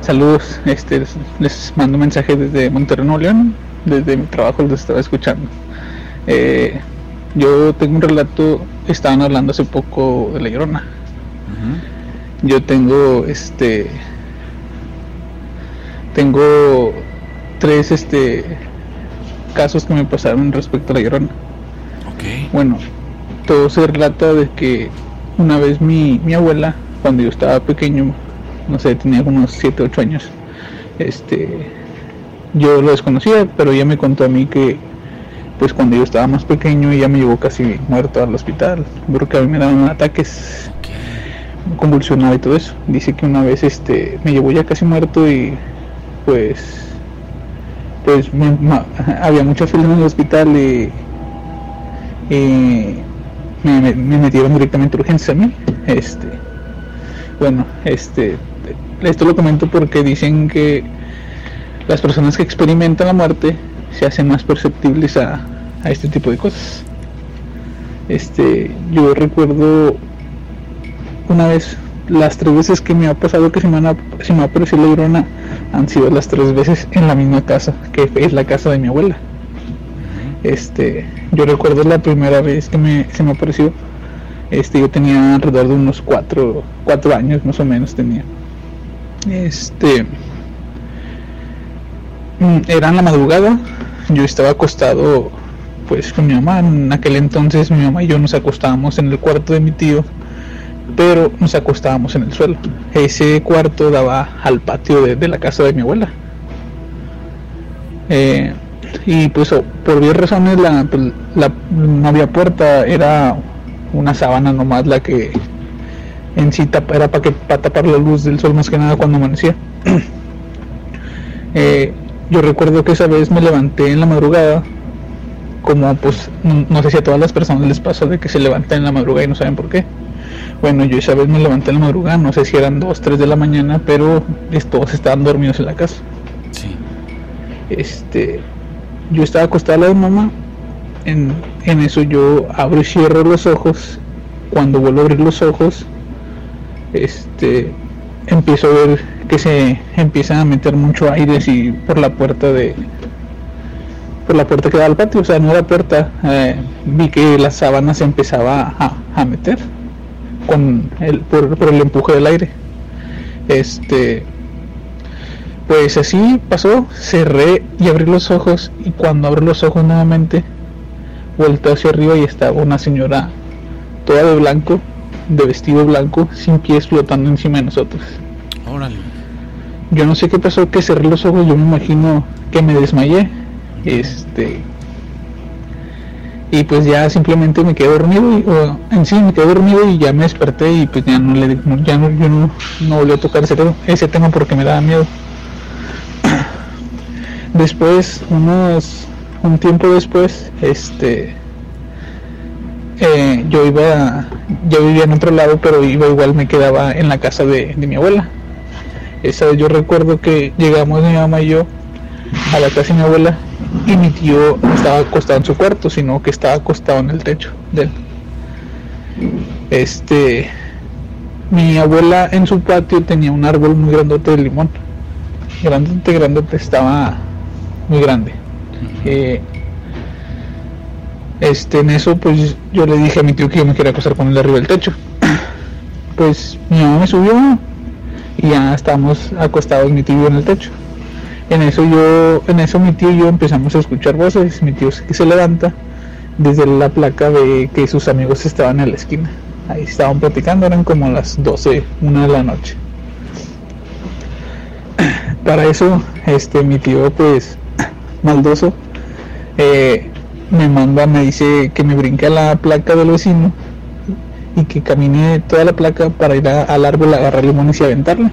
[0.07, 0.61] saludos.
[0.65, 1.05] Este,
[1.41, 3.55] les, mando un mensaje desde Monterrey, Nuevo León.
[3.85, 5.49] Desde mi trabajo los estaba escuchando.
[6.27, 6.81] Eh,
[7.35, 8.65] yo tengo un relato.
[8.89, 10.85] Estaban hablando hace poco de la Llorona.
[12.43, 13.87] Yo tengo, este,
[16.15, 16.93] tengo
[17.59, 18.45] tres, este,
[19.55, 21.29] casos que me pasaron respecto a la Llorona.
[22.53, 22.79] Bueno,
[23.47, 24.91] todo se relata de que
[25.39, 28.15] una vez mi, mi abuela, cuando yo estaba pequeño,
[28.69, 30.31] no sé, tenía unos 7, 8 años,
[30.99, 31.67] este,
[32.55, 34.77] yo lo desconocía, pero ella me contó a mí que,
[35.59, 39.43] pues cuando yo estaba más pequeño, ella me llevó casi muerto al hospital, porque a
[39.43, 40.71] mí me daban ataques,
[41.69, 42.75] me convulsionaba y todo eso.
[42.87, 45.55] Dice que una vez, este, me llevó ya casi muerto y,
[46.25, 46.87] pues,
[48.05, 48.31] pues
[49.21, 50.93] había mucha fila en el hospital y,
[53.65, 55.53] me, metieron directamente a urgencias a mí.
[55.87, 56.27] Este,
[57.39, 58.37] bueno, este,
[59.03, 60.85] esto lo comento porque dicen que
[61.89, 63.57] las personas que experimentan la muerte
[63.93, 65.41] se hacen más perceptibles a,
[65.85, 66.83] este tipo de cosas.
[68.09, 69.97] Este, yo recuerdo
[71.29, 71.77] una vez
[72.09, 74.83] las tres veces que me ha pasado que se me, ha, se me ha aparecido
[74.83, 75.27] la llorona
[75.73, 78.89] han sido las tres veces en la misma casa, que es la casa de mi
[78.89, 79.17] abuela.
[80.43, 83.73] Este, yo recuerdo la primera vez que me, se me apareció,
[84.51, 88.25] este, yo tenía alrededor de unos cuatro, cuatro años más o menos tenía.
[89.31, 90.05] Este,
[92.39, 93.59] mm, era en la madrugada,
[94.09, 95.31] yo estaba acostado
[95.89, 99.19] pues con mi mamá, en aquel entonces mi mamá y yo nos acostábamos en el
[99.19, 100.05] cuarto de mi tío
[100.95, 102.57] pero nos acostábamos en el suelo.
[102.93, 106.09] Ese cuarto daba al patio de, la casa de mi abuela.
[108.09, 108.53] Eh,
[109.05, 109.53] y pues
[109.85, 110.57] por 10 razones
[110.91, 113.37] pues, la, no había puerta, era
[113.93, 115.33] una sábana nomás la que
[116.37, 119.17] en sí era para que para tapar la luz del sol más que nada cuando
[119.17, 119.55] amanecía.
[121.59, 121.95] Eh,
[122.29, 124.63] yo recuerdo que esa vez me levanté en la madrugada,
[125.63, 128.79] como pues no, sé si a todas las personas les pasó de que se levantan
[128.79, 129.87] en la madrugada y no saben por qué.
[130.61, 133.19] Bueno, yo esa vez me levanté en la madrugada, no sé si eran 2, 3
[133.19, 134.23] de la mañana, pero
[134.71, 135.97] todos estaban dormidos en la casa.
[136.51, 136.77] Sí.
[137.71, 138.41] Este,
[139.11, 140.31] yo estaba acostada a la de mamá,
[141.07, 141.33] en,
[141.65, 143.99] en eso yo abro y cierro los ojos,
[144.51, 145.87] cuando vuelvo a abrir los ojos,
[147.05, 147.73] este,
[148.27, 152.75] empiezo a ver que se empieza a meter mucho aire así por la puerta de
[154.27, 157.39] por la puerta que da al patio, o sea, no era puerta, eh, vi que
[157.39, 159.59] la sábana se empezaba a, a meter
[160.47, 162.51] con el, por, el empuje del aire.
[163.49, 164.25] Este,
[165.69, 170.45] pues así pasó, cerré y abrí los ojos y cuando abrí los ojos nuevamente,
[171.39, 173.31] volteé hacia arriba y estaba una señora
[174.05, 174.81] toda de blanco,
[175.29, 178.03] de vestido blanco, sin pies flotando encima de nosotros.
[179.91, 183.31] Yo no sé qué pasó, que cerré los ojos, yo me imagino que me desmayé.
[183.85, 184.61] Este,
[186.51, 190.13] y pues ya simplemente me quedé dormido y, en sí me quedé dormido y ya
[190.13, 192.51] me desperté y pues ya no le ya no yo no,
[192.81, 193.57] no volví a tocar ese,
[193.87, 195.07] ese tema porque me daba miedo
[197.55, 199.07] después unos
[199.43, 201.35] un tiempo después este
[203.01, 204.27] eh, yo iba
[204.69, 207.87] yo vivía en otro lado pero iba igual me quedaba en la casa de, de
[207.87, 208.29] mi abuela
[209.23, 211.67] esa yo recuerdo que llegamos mi mamá y yo
[212.53, 213.37] a la casa de mi abuela
[213.87, 217.23] y mi tío no estaba acostado en su cuarto, sino que estaba acostado en el
[217.23, 217.91] techo de él.
[219.71, 220.51] Este,
[221.51, 224.69] mi abuela en su patio tenía un árbol muy grandote de limón.
[225.63, 227.17] Grandote, grandote, estaba
[227.89, 228.33] muy grande.
[229.05, 229.41] Eh,
[231.41, 234.15] este, en eso, pues yo le dije a mi tío que yo me quería acostar
[234.15, 234.93] con él arriba del techo.
[236.17, 237.59] Pues mi mamá me subió
[238.39, 240.71] y ya estábamos acostados mi tío en el techo.
[241.51, 244.91] En eso yo, en eso mi tío y yo empezamos a escuchar voces, mi tío
[244.91, 245.75] se levanta
[246.39, 249.31] desde la placa de que sus amigos estaban en la esquina.
[249.69, 252.77] Ahí estaban platicando, eran como las 12, una de la noche.
[255.45, 257.59] Para eso, este mi tío pues
[258.23, 258.73] maldoso
[259.59, 260.11] eh,
[260.51, 263.53] me manda, me dice que me brinque a la placa del vecino
[264.55, 268.31] y que camine toda la placa para ir al árbol a agarrar limones y aventarle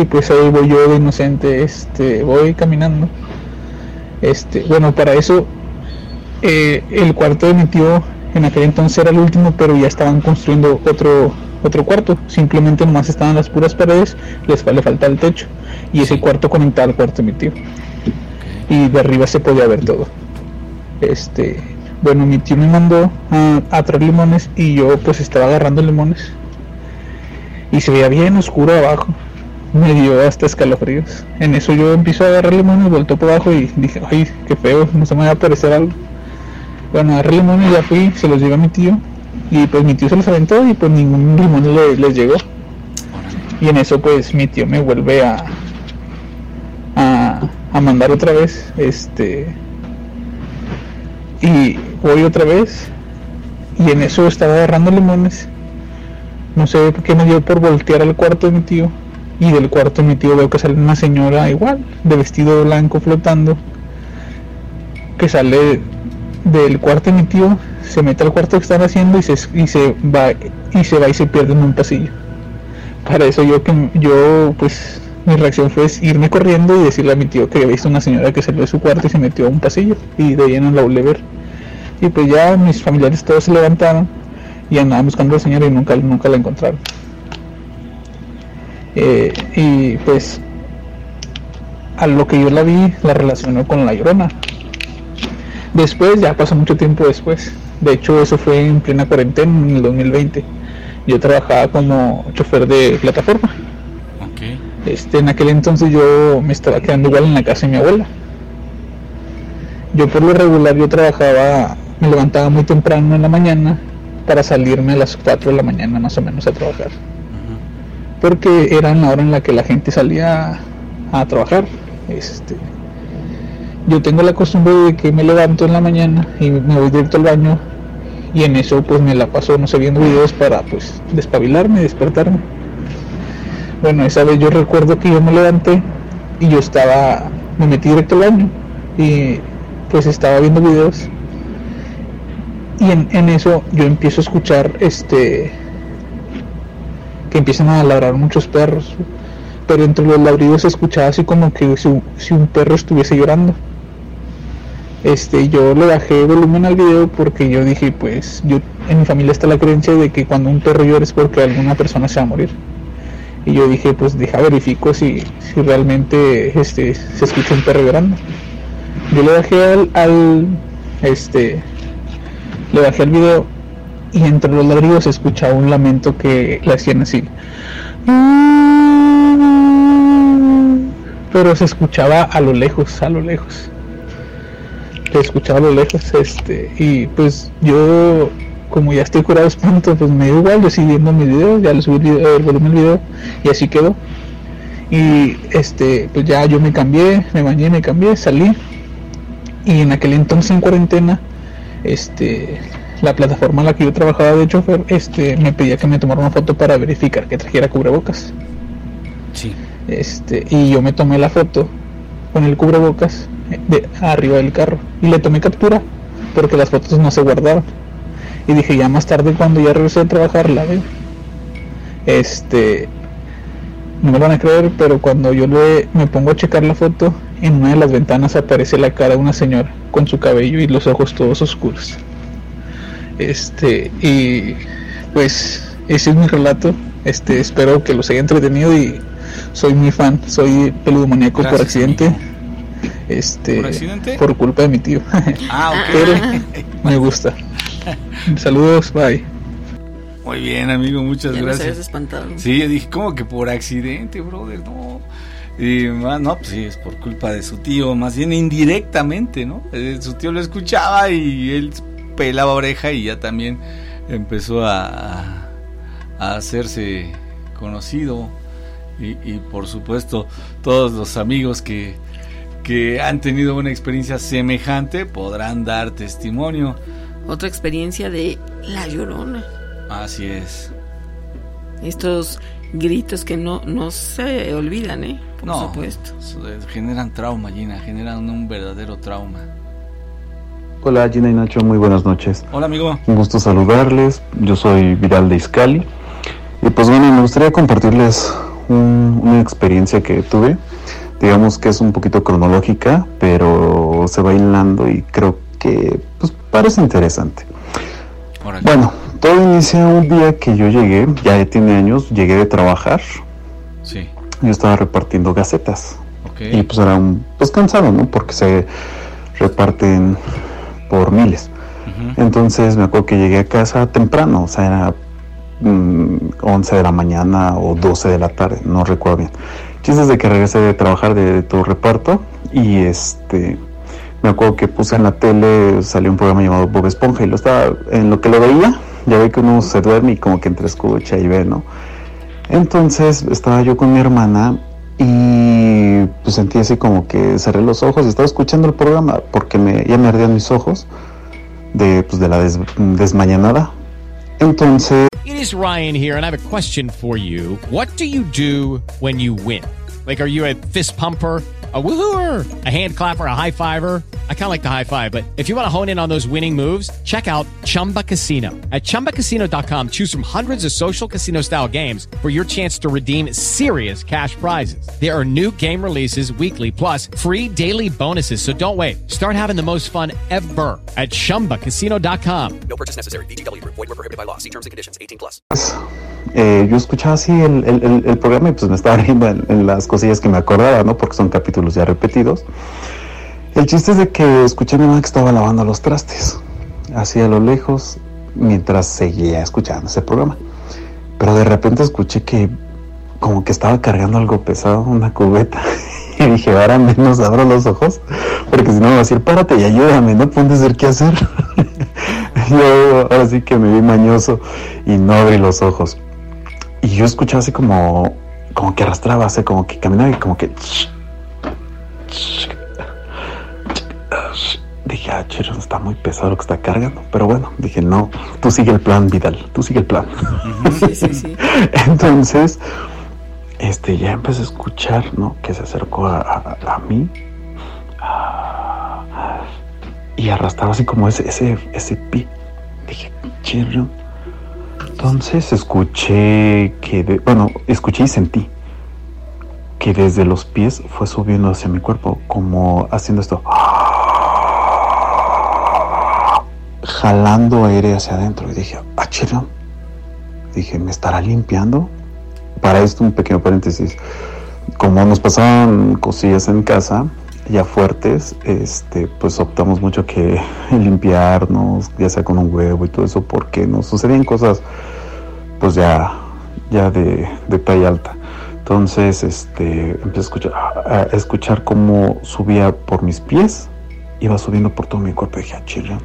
[0.00, 3.08] y pues ahí voy yo de inocente, este, voy caminando.
[4.22, 5.46] Este, bueno, para eso
[6.42, 8.02] eh, el cuarto de mi tío
[8.34, 11.32] en aquel entonces era el último, pero ya estaban construyendo otro
[11.64, 14.16] otro cuarto, simplemente nomás estaban las puras paredes,
[14.46, 15.46] les le falta el techo
[15.92, 17.52] y ese cuarto conectaba al cuarto de mi tío.
[18.68, 20.06] Y de arriba se podía ver todo.
[21.00, 21.60] Este,
[22.02, 23.10] bueno, mi tío me mandó
[23.70, 26.32] a, traer limones y yo pues estaba agarrando limones
[27.70, 29.08] y se veía bien oscuro abajo
[29.72, 31.24] me dio hasta escalofríos.
[31.40, 34.88] En eso yo empiezo a agarrar limones, voltó por abajo y dije, ay, qué feo,
[34.92, 35.92] no se me va a aparecer algo.
[36.92, 38.98] Bueno, agarré limones, ya fui, se los llevé a mi tío.
[39.50, 42.34] Y pues mi tío se los aventó y pues ningún limón le, les llegó.
[43.60, 45.44] Y en eso pues mi tío me vuelve a,
[46.96, 47.40] a,
[47.72, 48.72] a mandar otra vez.
[48.76, 49.54] Este.
[51.40, 52.88] Y voy otra vez.
[53.78, 55.48] Y en eso estaba agarrando limones.
[56.56, 58.90] No sé por qué me dio por voltear al cuarto de mi tío
[59.40, 63.00] y del cuarto de mi tío veo que sale una señora igual, de vestido blanco
[63.00, 63.56] flotando,
[65.16, 65.80] que sale
[66.44, 69.66] del cuarto de mi tío, se mete al cuarto que están haciendo y se, y
[69.66, 70.32] se va
[70.72, 72.10] y se va y se pierde en un pasillo.
[73.06, 77.26] Para eso yo que yo pues mi reacción fue irme corriendo y decirle a mi
[77.26, 79.50] tío que había visto una señora que salió de su cuarto y se metió a
[79.50, 81.20] un pasillo y de ahí no la volví ver.
[82.00, 84.08] Y pues ya mis familiares todos se levantaron
[84.70, 86.78] y andaban buscando a la señora y nunca, nunca la encontraron.
[88.94, 90.40] Eh, y pues
[91.98, 94.28] a lo que yo la vi la relacionó con la llorona.
[95.74, 97.52] Después, ya pasó mucho tiempo después.
[97.80, 100.42] De hecho, eso fue en plena cuarentena en el 2020.
[101.06, 103.50] Yo trabajaba como chofer de plataforma.
[104.88, 108.06] Este, en aquel entonces yo me estaba quedando igual en la casa de mi abuela.
[109.94, 113.78] Yo por lo regular yo trabajaba, me levantaba muy temprano en la mañana
[114.26, 116.88] para salirme a las 4 de la mañana más o menos a trabajar.
[118.20, 120.58] Porque era la hora en la que la gente salía
[121.12, 121.66] a trabajar.
[122.08, 122.56] Este,
[123.88, 127.18] yo tengo la costumbre de que me levanto en la mañana y me voy directo
[127.18, 127.58] al baño
[128.32, 132.38] y en eso pues me la paso no sé viendo videos para pues despabilarme, despertarme.
[133.80, 135.80] Bueno, esa vez yo recuerdo que yo me levanté
[136.40, 138.50] y yo estaba, me metí directo al baño
[138.96, 139.38] y
[139.88, 141.08] pues estaba viendo videos.
[142.80, 145.52] Y en, en eso yo empiezo a escuchar este
[147.30, 148.96] que empiezan a ladrar muchos perros.
[149.68, 153.54] Pero entre los ladridos se escuchaba así como que si, si un perro estuviese llorando.
[155.04, 158.58] Este yo le bajé volumen al video porque yo dije pues yo
[158.88, 161.76] en mi familia está la creencia de que cuando un perro llora es porque alguna
[161.76, 162.50] persona se va a morir
[163.48, 168.16] y yo dije pues deja verifico si, si realmente este se escucha un perro llorando
[169.12, 170.46] yo le bajé al, al
[171.02, 171.62] este
[172.72, 173.58] le bajé el video
[174.12, 177.24] y entre los ladridos se escuchaba un lamento que le hacían así.
[181.32, 183.70] Pero se escuchaba a lo lejos, a lo lejos.
[185.12, 188.30] Se escuchaba a lo lejos, este, y pues yo
[188.70, 191.58] como ya estoy curado de espanto, pues me da igual, yo seguí viendo mi video,
[191.58, 193.00] ya le subí el, el volumen del video
[193.44, 193.94] y así quedó.
[194.90, 198.54] Y este, pues ya yo me cambié, me bañé, me cambié, salí.
[199.64, 201.20] Y en aquel entonces en cuarentena,
[201.84, 202.58] este,
[203.02, 206.20] la plataforma en la que yo trabajaba de chofer, este, me pedía que me tomara
[206.20, 208.32] una foto para verificar que trajera cubrebocas.
[209.34, 209.52] Sí.
[209.88, 211.68] Este, y yo me tomé la foto
[212.32, 213.28] con el cubrebocas
[213.68, 215.80] de arriba del carro y le tomé captura
[216.34, 217.64] porque las fotos no se guardaron.
[218.48, 220.80] Y dije, ya más tarde cuando ya regresé a trabajar la veo.
[222.06, 222.88] Este,
[224.02, 227.14] no me van a creer, pero cuando yo le, me pongo a checar la foto,
[227.42, 230.66] en una de las ventanas aparece la cara de una señora con su cabello y
[230.66, 231.96] los ojos todos oscuros.
[233.18, 234.54] Este, y
[235.12, 236.74] pues ese es mi relato.
[237.04, 238.98] Este, espero que los haya entretenido y
[239.52, 242.14] soy muy fan, soy peludo maníaco por accidente.
[243.08, 244.18] Este, ¿Por accidente?
[244.18, 245.00] por culpa de mi tío.
[245.50, 245.78] Ah, ok.
[245.92, 246.12] Pero
[246.84, 247.34] me gusta.
[248.36, 249.24] Saludos, bye.
[250.24, 251.66] Muy bien, amigo, muchas Ya nos gracias.
[251.68, 252.26] habías espantado.
[252.36, 254.60] Sí, yo dije, como que por accidente, brother?
[254.60, 255.00] No.
[255.58, 259.62] Y, ma- no, pues sí, es por culpa de su tío, más bien indirectamente, ¿no?
[259.72, 261.72] Eh, Su tío lo escuchaba y él
[262.16, 263.58] pelaba oreja y ya también
[264.08, 265.48] empezó a
[266.18, 267.12] hacerse
[267.58, 268.28] conocido.
[269.00, 270.26] Y, y por supuesto,
[270.62, 271.94] todos los amigos que,
[272.64, 276.76] que han tenido una experiencia semejante podrán dar testimonio.
[277.28, 279.44] Otra experiencia de La Llorona.
[279.90, 280.72] Así es.
[281.82, 282.40] Estos
[282.72, 285.20] gritos que no, no se olvidan, ¿eh?
[285.38, 286.10] Por No, supuesto.
[286.48, 289.38] eh, generan trauma, Gina, generan un verdadero trauma.
[290.82, 292.44] Hola Gina y Nacho, muy buenas noches.
[292.52, 292.98] Hola, amigo.
[293.06, 294.22] Un gusto saludarles.
[294.40, 295.84] Yo soy Vidal de Iscali.
[296.62, 298.32] Y pues bueno, me gustaría compartirles
[298.68, 300.56] un- una experiencia que tuve.
[301.20, 306.80] Digamos que es un poquito cronológica, pero se va hilando y creo que pues parece
[306.80, 307.44] interesante.
[308.62, 313.00] Bueno, todo inicia un día que yo llegué, ya tiene años, llegué de trabajar.
[313.82, 314.08] Sí.
[314.40, 315.96] Yo estaba repartiendo gacetas.
[316.30, 316.40] Ok.
[316.52, 318.06] Y pues era un, pues cansado, ¿no?
[318.06, 318.66] Porque se
[319.38, 320.16] reparten
[320.88, 321.50] por miles.
[322.16, 324.94] Entonces me acuerdo que llegué a casa temprano, o sea, era
[325.60, 329.30] mm, 11 de la mañana o 12 de la tarde, no recuerdo bien.
[329.82, 333.58] Chistes de que regresé de trabajar de todo reparto y este
[334.22, 337.36] me acuerdo que puse en la tele, salió un programa llamado Bob Esponja y lo
[337.36, 340.48] estaba, en lo que lo veía, ya ve que uno se duerme y como que
[340.48, 341.62] entre escucha y ve, ¿no?
[342.48, 344.58] Entonces estaba yo con mi hermana
[344.98, 349.58] y pues sentí así como que cerré los ojos y estaba escuchando el programa porque
[349.58, 350.86] me, ya me ardían mis ojos
[351.74, 353.70] de, pues, de la des- desmañanada.
[354.40, 357.58] Entonces It is Ryan here, and I have a question for you.
[357.70, 359.62] What do you do when you win?
[360.06, 361.42] Like, are you a fist pumper?
[361.74, 364.02] A woohooer, a hand clapper, a high fiver.
[364.30, 366.08] I kind of like the high five, but if you want to hone in on
[366.08, 368.52] those winning moves, check out Chumba Casino.
[368.72, 373.34] At chumbacasino.com, choose from hundreds of social casino style games for your chance to redeem
[373.34, 374.88] serious cash prizes.
[374.98, 378.40] There are new game releases weekly, plus free daily bonuses.
[378.40, 379.10] So don't wait.
[379.10, 382.60] Start having the most fun ever at chumbacasino.com.
[382.60, 383.26] No purchase necessary.
[383.26, 383.62] BGW.
[383.62, 384.38] Void were prohibited by law.
[384.38, 384.96] See terms and conditions.
[385.02, 385.42] 18 plus.
[386.34, 389.44] Eh, yo escuchaba así el, el- el- el programa y pues me estaba riendo en,
[389.48, 390.94] en las cosillas que me acordaba, ¿no?
[390.96, 392.44] Porque son capítulos ya repetidos.
[393.54, 396.38] El chiste es de que escuché a mi mamá que estaba lavando los trastes,
[396.94, 397.98] así a lo lejos,
[398.34, 400.36] mientras seguía escuchando ese programa.
[401.18, 402.48] Pero de repente escuché que
[403.20, 405.60] como que estaba cargando algo pesado, una cubeta.
[406.20, 408.00] Y dije, ahora menos abro los ojos,
[408.50, 411.14] porque si no me va a decir, párate y ayúdame, no puedes decir qué hacer.
[412.50, 414.40] yo ahora sí que me vi mañoso
[414.84, 415.96] y no abrí los ojos.
[416.82, 418.16] Y yo escuchaba así como,
[418.52, 420.50] como que arrastraba, así como que caminaba y como que...
[424.84, 427.02] Dije, ah, chero, está muy pesado lo que está cargando.
[427.12, 430.06] Pero bueno, dije, no, tú sigue el plan, Vidal, tú sigue el plan.
[430.78, 431.36] Sí, sí, sí.
[431.86, 432.58] Entonces,
[433.58, 435.36] este, ya empecé a escuchar, ¿no?
[435.42, 437.08] Que se acercó a, a- a mí.
[440.16, 442.26] Y arrastraba así como ese, ese, ese pie.
[442.88, 443.86] Dije, chirro.
[444.88, 448.48] Entonces escuché que, de- bueno, escuché y sentí
[449.78, 453.42] que desde los pies fue subiendo hacia mi cuerpo, como haciendo esto.
[456.82, 458.50] Jalando aire hacia adentro.
[458.50, 459.46] Y dije, ah, chirro.
[460.54, 461.88] Dije, ¿me estará limpiando?
[462.60, 463.96] Para esto, un pequeño paréntesis.
[464.76, 467.06] Como nos pasaban cosillas en casa,
[467.48, 473.04] ya fuertes, este, pues optamos mucho que limpiarnos, ya sea con un huevo y todo
[473.04, 474.60] eso, porque nos sucedían cosas,
[475.60, 476.12] pues ya,
[476.70, 478.17] ya de, de talla alta.
[478.68, 480.28] Entonces, este, empecé
[480.84, 483.66] a escuchar, cómo subía por mis pies,
[484.20, 485.38] iba subiendo por todo mi cuerpo.
[485.38, 485.98] Y dije, ah, chile.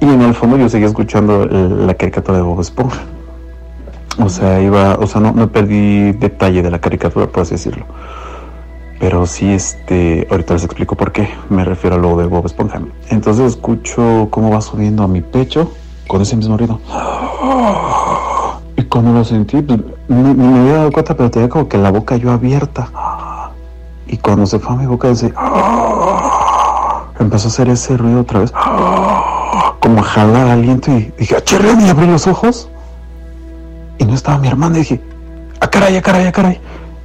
[0.00, 3.02] Y en el fondo yo seguía escuchando la caricatura de Bob Esponja.
[4.18, 7.86] O sea, iba, o sea, no, no perdí detalle de la caricatura, por así decirlo.
[8.98, 12.80] Pero sí, este, ahorita les explico por qué me refiero a lo de Bob Esponja.
[13.08, 15.70] Entonces escucho cómo va subiendo a mi pecho
[16.08, 16.80] con ese mismo ruido.
[18.76, 22.16] Y cuando lo sentí, pues, me había dado cuenta, pero tenía como que la boca
[22.16, 22.88] yo abierta.
[24.06, 25.32] Y cuando se fue a mi boca, ese,
[27.18, 28.52] empezó a hacer ese ruido otra vez.
[29.80, 31.80] Como a jalar aliento y dije, ¡ah, chirrión!
[31.80, 32.68] Y abrí los ojos.
[33.98, 34.76] Y no estaba mi hermana.
[34.76, 35.00] Y dije,
[35.60, 36.60] ¡ah, caray, ah, caray, ah, caray!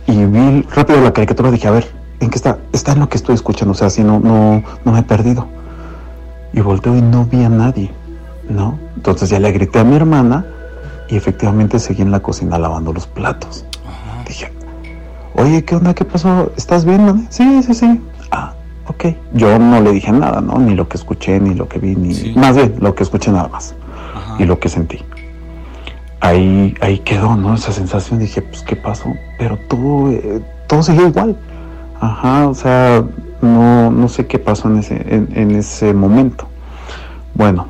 [0.07, 1.51] Y vi rápido la caricatura.
[1.51, 2.57] Dije, a ver, ¿en qué está?
[2.73, 3.73] Está en lo que estoy escuchando.
[3.73, 5.47] O sea, así no, no, no me he perdido.
[6.51, 7.91] Y volteo y no vi a nadie,
[8.49, 8.79] ¿no?
[8.95, 10.45] Entonces ya le grité a mi hermana
[11.09, 13.65] y efectivamente seguí en la cocina lavando los platos.
[14.27, 14.51] Dije,
[15.33, 15.93] oye, ¿qué onda?
[15.93, 16.51] ¿Qué pasó?
[16.55, 17.25] ¿Estás bien, mami?
[17.29, 18.01] Sí, sí, sí.
[18.31, 18.53] Ah,
[18.87, 19.05] ok.
[19.33, 20.59] Yo no le dije nada, ¿no?
[20.59, 22.33] Ni lo que escuché, ni lo que vi, ni...
[22.35, 23.73] Más bien, lo que escuché nada más.
[24.37, 24.99] Y lo que sentí.
[26.21, 27.55] Ahí, ahí quedó, ¿no?
[27.55, 28.19] Esa sensación.
[28.19, 29.11] Dije, pues, ¿qué pasó?
[29.39, 31.35] Pero todo, eh, todo seguía igual.
[31.99, 33.03] Ajá, o sea,
[33.41, 36.47] no, no sé qué pasó en ese, en, en ese momento.
[37.33, 37.67] Bueno,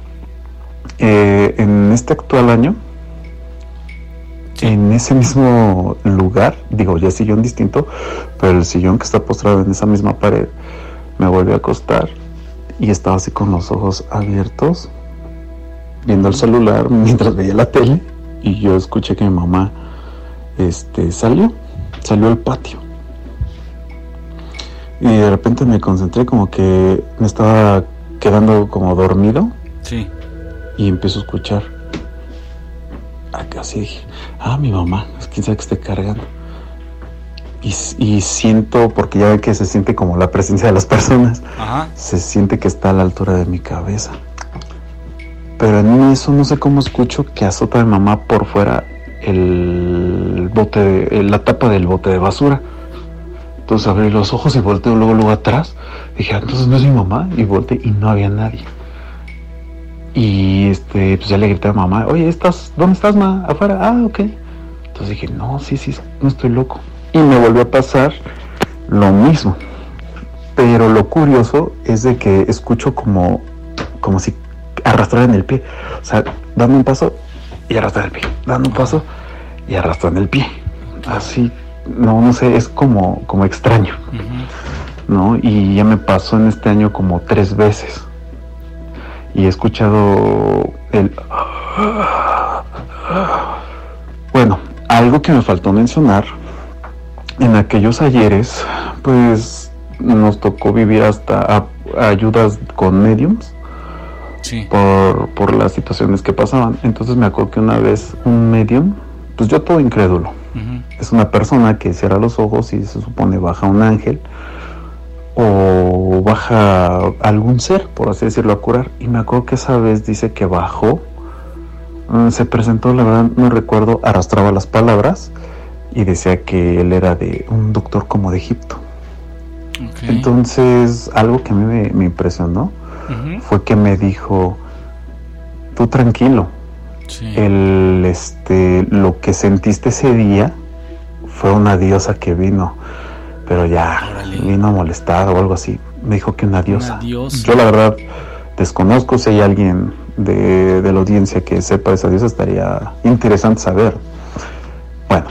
[0.98, 2.76] eh, en este actual año,
[4.62, 7.88] en ese mismo lugar, digo, ya sillón distinto,
[8.40, 10.48] pero el sillón que está postrado en esa misma pared,
[11.18, 12.10] me volví a acostar
[12.80, 14.90] y estaba así con los ojos abiertos,
[16.06, 18.02] viendo el celular mientras veía la tele
[18.42, 19.72] y yo escuché que mi mamá
[20.58, 21.54] este, salió,
[22.02, 22.80] salió al patio.
[25.02, 27.86] Y de repente me concentré como que me estaba
[28.20, 29.50] quedando como dormido
[29.82, 30.08] Sí.
[30.78, 31.64] y empiezo a escuchar.
[33.34, 34.02] Acá sí dije,
[34.40, 36.24] ah, mi mamá, quién sabe que esté cargando.
[37.62, 41.42] Y, y siento, porque ya ve que se siente como la presencia de las personas,
[41.60, 41.88] Ajá.
[41.94, 44.12] se siente que está a la altura de mi cabeza.
[45.58, 48.86] Pero en eso no sé cómo escucho que azota mi mamá por fuera
[49.22, 52.62] el bote, de- la tapa del bote de basura.
[53.60, 55.76] Entonces abrí los ojos y volteo luego, luego atrás.
[56.18, 57.30] Dije, ah, entonces no es mi mamá.
[57.36, 58.64] Y volteé y no había nadie.
[60.14, 63.46] Y este, pues ya le grité a mamá, oye, ¿estás, ¿dónde estás, ma?
[63.48, 63.78] Afuera.
[63.82, 64.20] Ah, ok.
[64.88, 66.80] Entonces dije, no, sí, sí, no estoy loco.
[67.14, 68.14] Y me volvió a pasar
[68.90, 69.56] lo mismo.
[70.56, 73.42] Pero lo curioso es de que escucho como,
[74.02, 74.36] como si
[74.84, 75.64] arrastraran el pie.
[76.02, 76.24] O sea,
[76.56, 77.14] dando un paso
[77.70, 78.24] y arrastrar el pie.
[78.46, 79.04] Dando un paso
[79.68, 80.46] y arrastrando el pie.
[81.08, 81.52] Así,
[81.88, 83.96] no, no sé, es como, como extraño.
[85.08, 85.38] ¿No?
[85.42, 88.04] Y ya me pasó en este año como tres veces.
[89.34, 91.12] Y he escuchado el...
[94.34, 96.26] Bueno, algo que me faltó mencionar
[97.40, 98.66] en aquellos ayeres,
[99.02, 101.66] pues nos tocó vivir hasta
[101.98, 103.54] ayudas con mediums
[104.70, 106.78] por, por las situaciones que pasaban.
[106.84, 108.94] Entonces me acuerdo que una vez un medium,
[109.36, 110.32] pues yo todo incrédulo,
[111.00, 114.20] es una persona que cierra los ojos y se supone baja un ángel
[115.36, 115.44] o
[116.22, 118.90] baja algún ser, por así decirlo, a curar.
[119.00, 121.02] Y me acuerdo que esa vez dice que bajó,
[122.10, 125.32] mm, se presentó, la verdad no recuerdo, arrastraba las palabras
[125.94, 128.78] y decía que él era de un doctor como de Egipto.
[130.04, 132.72] Entonces, algo que a mí me, impresionó
[133.42, 134.58] fue que me dijo,
[135.76, 136.48] tú tranquilo,
[137.36, 140.54] el, este, lo que sentiste ese día
[141.28, 142.76] fue una diosa que vino,
[143.48, 144.02] pero ya
[144.44, 145.80] vino molestado o algo así.
[146.04, 147.00] Me dijo que una diosa.
[147.44, 147.96] Yo la verdad
[148.58, 153.96] desconozco si hay alguien de, de la audiencia que sepa esa diosa, estaría interesante saber.
[155.08, 155.26] Bueno,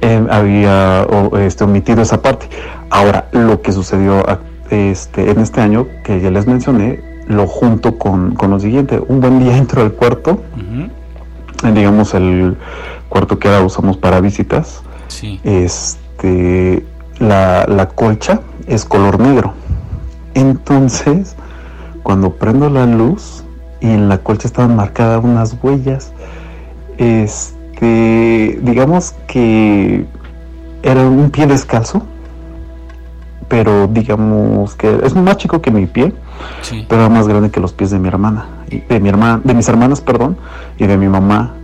[0.00, 1.06] eh, había
[1.40, 2.48] este, omitido esa parte.
[2.90, 4.24] Ahora, lo que sucedió
[4.70, 9.00] este, en este año, que ya les mencioné, lo junto con, con lo siguiente.
[9.06, 10.42] Un buen día entro al cuarto,
[11.74, 12.56] digamos el
[13.08, 14.82] cuarto que ahora usamos para visitas.
[15.44, 16.84] Este,
[17.18, 19.52] la, la colcha es color negro.
[20.34, 21.36] Entonces,
[22.02, 23.44] cuando prendo la luz
[23.80, 26.12] y en la colcha estaban marcadas unas huellas,
[26.98, 30.04] este digamos que
[30.82, 32.02] era un pie descalzo,
[33.48, 36.12] pero digamos que es más chico que mi pie,
[36.88, 38.46] pero más grande que los pies de mi hermana,
[38.88, 40.36] de mi hermana, de mis hermanas, perdón,
[40.78, 41.54] y de mi mamá.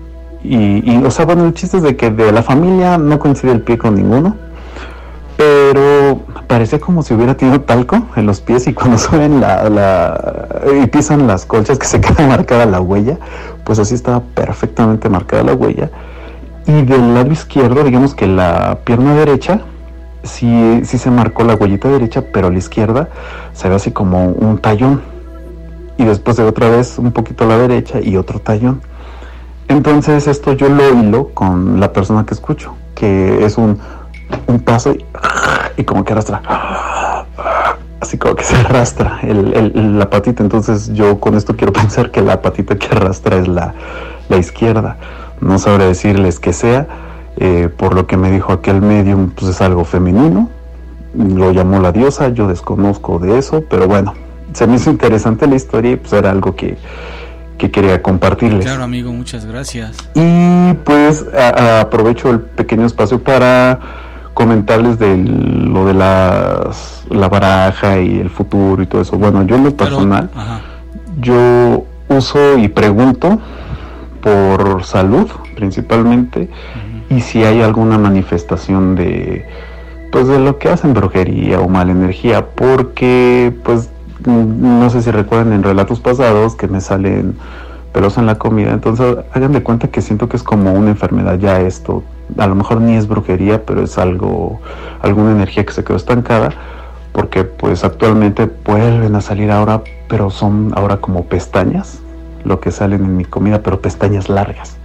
[0.42, 3.52] Y, y, o sea, bueno, el chiste es de que de la familia no coincide
[3.52, 4.36] el pie con ninguno,
[5.36, 5.80] pero
[6.46, 10.48] parecía como si hubiera tenido talco en los pies y cuando suben la,
[10.82, 13.18] y pisan las colchas que se queda marcada la huella,
[13.64, 15.90] pues así estaba perfectamente marcada la huella.
[16.66, 19.60] Y del lado izquierdo, digamos que la pierna derecha,
[20.24, 23.08] sí, sí se marcó la huellita derecha, pero la izquierda
[23.52, 25.00] se ve así como un tallón.
[25.98, 28.82] Y después de otra vez un poquito a la derecha y otro tallón.
[29.68, 33.78] Entonces esto yo lo hilo con la persona que escucho, que es un,
[34.46, 34.94] un paso
[35.76, 36.42] y, como que arrastra.
[38.00, 40.42] Así como que se arrastra el, la patita.
[40.42, 43.74] Entonces yo con esto quiero pensar que la patita que arrastra es la,
[44.28, 44.96] la izquierda.
[45.40, 46.86] No sabré decirles que sea.
[47.38, 50.48] Eh, por lo que me dijo aquel medium, pues es algo femenino.
[51.14, 54.14] Lo llamó la diosa, yo desconozco de eso, pero bueno,
[54.52, 56.76] se me hizo interesante la historia y pues era algo que,
[57.58, 58.64] que quería compartirles.
[58.64, 59.96] Claro, amigo, muchas gracias.
[60.14, 61.24] Y pues
[61.80, 63.78] aprovecho el pequeño espacio para
[64.36, 69.16] comentarles de lo de las, la baraja y el futuro y todo eso.
[69.16, 70.28] Bueno, yo en lo personal,
[71.22, 73.40] yo uso y pregunto
[74.20, 76.50] por salud principalmente
[77.08, 79.46] y si hay alguna manifestación de
[80.12, 83.88] pues de lo que hacen brujería o mala energía porque pues
[84.26, 87.36] no sé si recuerdan en relatos pasados que me salen
[87.94, 91.38] pelos en la comida entonces hagan de cuenta que siento que es como una enfermedad
[91.38, 92.02] ya esto
[92.38, 94.60] a lo mejor ni es brujería pero es algo
[95.00, 96.50] alguna energía que se quedó estancada
[97.12, 102.00] porque pues actualmente vuelven a salir ahora pero son ahora como pestañas
[102.46, 104.76] lo que salen en mi comida, pero pestañas largas.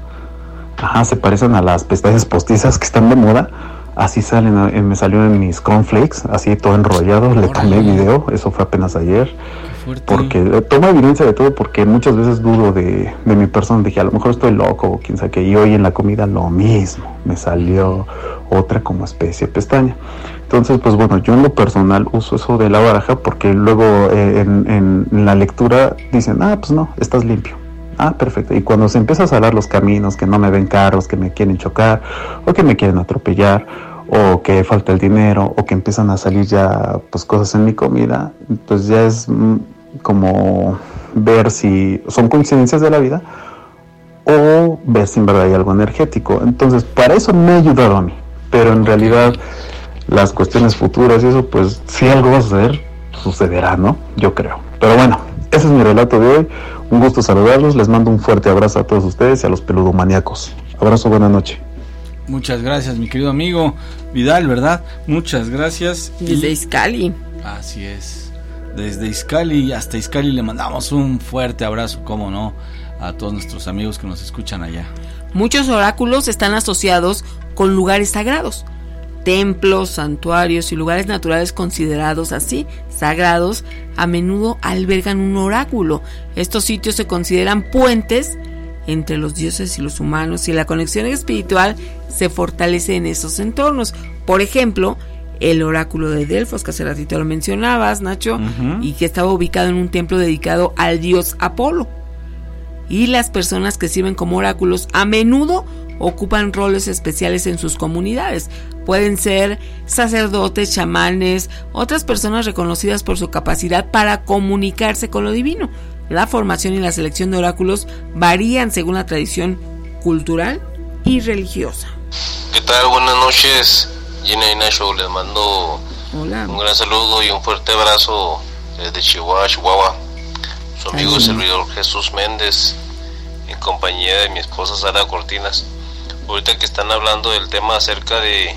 [0.77, 3.49] Ajá, se parecen a las pestañas postizas que están de moda.
[3.95, 7.35] Así salen, me salió en mis cornflakes, así todo enrollado.
[7.35, 9.35] Le tomé video, eso fue apenas ayer.
[10.05, 13.83] Porque eh, tomo evidencia de todo porque muchas veces dudo de, de, mi persona.
[13.83, 15.43] Dije, a lo mejor estoy loco o quién sabe qué.
[15.43, 17.17] Y hoy en la comida lo mismo.
[17.25, 18.05] Me salió
[18.49, 19.95] otra como especie de pestaña.
[20.43, 24.41] Entonces, pues bueno, yo en lo personal uso eso de la baraja porque luego eh,
[24.41, 27.55] en, la lectura dicen, ah, pues no, estás limpio.
[27.97, 28.53] Ah, perfecto.
[28.53, 31.31] Y cuando se empieza a salar los caminos, que no me ven carros, que me
[31.31, 32.01] quieren chocar,
[32.45, 33.65] o que me quieren atropellar,
[34.09, 37.73] o que falta el dinero, o que empiezan a salir ya pues cosas en mi
[37.73, 38.31] comida,
[38.67, 39.57] pues ya es mm,
[40.01, 40.77] como
[41.13, 43.21] ver si son coincidencias de la vida
[44.23, 46.41] o ver si en verdad hay algo energético.
[46.43, 48.13] Entonces, para eso me ha ayudado a mí.
[48.49, 49.33] Pero en realidad
[50.07, 52.81] las cuestiones futuras y eso, pues si algo va a suceder,
[53.11, 53.97] sucederá, ¿no?
[54.17, 54.59] Yo creo.
[54.79, 55.19] Pero bueno,
[55.51, 56.47] ese es mi relato de hoy.
[56.91, 57.75] Un gusto saludarlos.
[57.75, 60.51] Les mando un fuerte abrazo a todos ustedes y a los peludomaníacos.
[60.79, 61.59] Abrazo, buena noche.
[62.27, 63.75] Muchas gracias, mi querido amigo
[64.13, 64.83] Vidal, ¿verdad?
[65.07, 66.11] Muchas gracias.
[66.19, 67.13] Desde Iscali.
[67.43, 68.31] Así es.
[68.75, 72.53] Desde Iscali hasta Iscali le mandamos un fuerte abrazo, como no,
[72.99, 74.85] a todos nuestros amigos que nos escuchan allá.
[75.33, 78.65] Muchos oráculos están asociados con lugares sagrados
[79.23, 83.63] templos, santuarios y lugares naturales considerados así sagrados
[83.97, 86.01] a menudo albergan un oráculo.
[86.35, 88.37] Estos sitios se consideran puentes
[88.87, 91.75] entre los dioses y los humanos y la conexión espiritual
[92.09, 93.93] se fortalece en esos entornos.
[94.25, 94.97] Por ejemplo,
[95.39, 98.39] el oráculo de Delfos, que hace ratito lo mencionabas, Nacho,
[98.81, 101.87] y que estaba ubicado en un templo dedicado al dios Apolo.
[102.89, 105.65] Y las personas que sirven como oráculos a menudo
[105.97, 108.49] ocupan roles especiales en sus comunidades.
[108.85, 115.69] Pueden ser sacerdotes, chamanes, otras personas reconocidas por su capacidad para comunicarse con lo divino.
[116.09, 119.59] La formación y la selección de oráculos varían según la tradición
[120.03, 120.61] cultural
[121.05, 121.87] y religiosa.
[122.53, 122.87] ¿Qué tal?
[122.87, 123.89] Buenas noches.
[124.23, 125.79] Gina y Nacho, les mando
[126.13, 128.41] un gran saludo y un fuerte abrazo
[128.77, 129.95] desde Chihuahua, Chihuahua.
[130.81, 132.75] Su amigo el servidor Jesús Méndez,
[133.47, 135.65] en compañía de mi esposa Sara Cortinas.
[136.27, 138.55] Ahorita que están hablando del tema acerca de,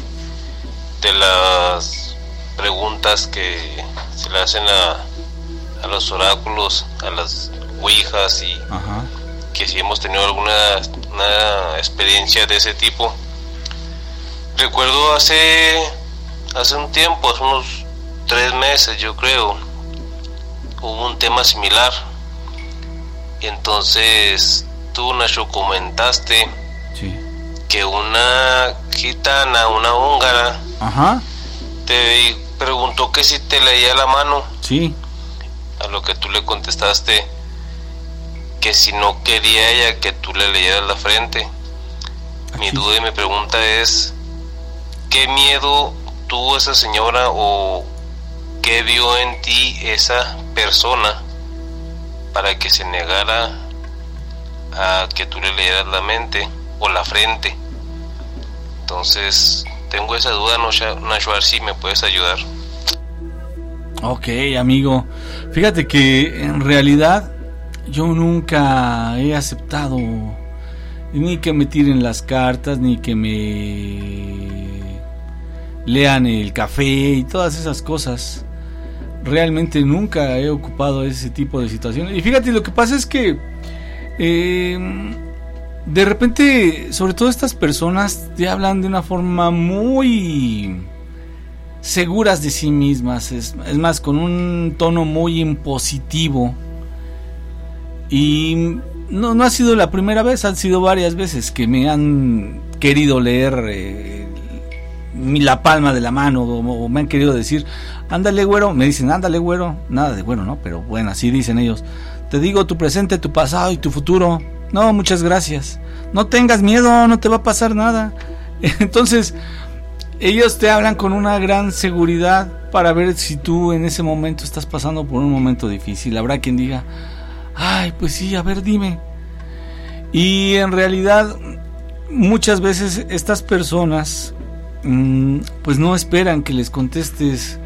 [1.04, 2.16] de las
[2.56, 3.84] preguntas que
[4.16, 4.96] se le hacen a,
[5.82, 7.50] a los oráculos, a las
[7.80, 8.58] ouijas y
[9.52, 10.80] que si hemos tenido alguna
[11.12, 13.14] una experiencia de ese tipo
[14.56, 15.78] recuerdo hace
[16.54, 17.66] hace un tiempo, hace unos
[18.26, 19.56] tres meses yo creo,
[20.80, 21.92] hubo un tema similar.
[23.40, 24.64] Entonces
[24.94, 26.48] tú, Nacho, comentaste
[27.74, 30.60] que una gitana, una húngara,
[31.86, 34.44] te preguntó que si te leía la mano.
[34.60, 34.94] Sí.
[35.80, 37.26] A lo que tú le contestaste
[38.60, 41.48] que si no quería ella que tú le leyeras la frente.
[42.60, 44.14] Mi duda y mi pregunta es,
[45.10, 45.92] ¿qué miedo
[46.28, 47.84] tuvo esa señora o
[48.62, 51.20] qué vio en ti esa persona
[52.32, 53.50] para que se negara
[54.74, 56.48] a que tú le leyeras la mente
[56.78, 57.63] o la frente?
[58.94, 62.38] Entonces, tengo esa duda, Nacho, a ver si me puedes ayudar.
[64.04, 65.04] Ok, amigo.
[65.50, 67.32] Fíjate que en realidad
[67.88, 69.98] yo nunca he aceptado
[71.12, 74.80] ni que me tiren las cartas, ni que me
[75.86, 78.46] lean el café y todas esas cosas.
[79.24, 82.16] Realmente nunca he ocupado ese tipo de situaciones.
[82.16, 83.36] Y fíjate, lo que pasa es que
[84.20, 84.78] eh,
[85.86, 90.80] de repente, sobre todo estas personas, te hablan de una forma muy
[91.80, 93.32] seguras de sí mismas.
[93.32, 96.54] Es, más, con un tono muy impositivo.
[98.08, 98.78] Y
[99.10, 103.20] no, no ha sido la primera vez, han sido varias veces que me han querido
[103.20, 104.26] leer eh,
[105.14, 107.64] la palma de la mano o, me han querido decir,
[108.08, 110.58] ándale güero, me dicen, ándale güero, nada de bueno, ¿no?
[110.62, 111.84] Pero bueno, así dicen ellos.
[112.30, 114.40] Te digo tu presente, tu pasado y tu futuro.
[114.74, 115.80] No, muchas gracias.
[116.12, 118.12] No tengas miedo, no te va a pasar nada.
[118.80, 119.34] Entonces,
[120.20, 124.66] ellos te hablan con una gran seguridad para ver si tú en ese momento estás
[124.66, 126.18] pasando por un momento difícil.
[126.18, 126.84] Habrá quien diga,
[127.54, 128.98] ay, pues sí, a ver, dime.
[130.12, 131.34] Y en realidad,
[132.10, 134.34] muchas veces estas personas
[134.84, 137.58] Mm, pues no esperan que les contestes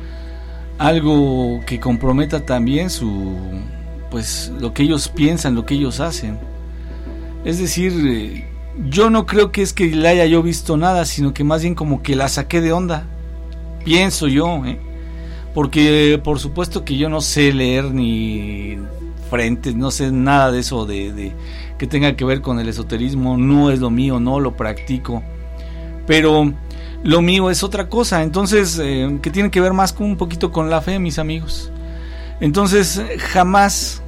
[0.78, 3.36] algo que comprometa también su
[4.10, 6.39] pues lo que ellos piensan, lo que ellos hacen.
[7.44, 8.44] Es decir, eh,
[8.89, 11.74] yo no creo que es que le haya yo visto nada, sino que más bien
[11.74, 13.06] como que la saqué de onda.
[13.85, 14.78] Pienso yo, ¿eh?
[15.55, 18.78] porque por supuesto que yo no sé leer ni
[19.31, 21.32] frentes, no sé nada de eso de, de
[21.78, 25.23] que tenga que ver con el esoterismo, no es lo mío, no lo practico.
[26.06, 26.52] Pero
[27.02, 30.51] lo mío es otra cosa, entonces, eh, que tiene que ver más con un poquito
[30.51, 31.70] con la fe, mis amigos.
[32.40, 34.02] Entonces, jamás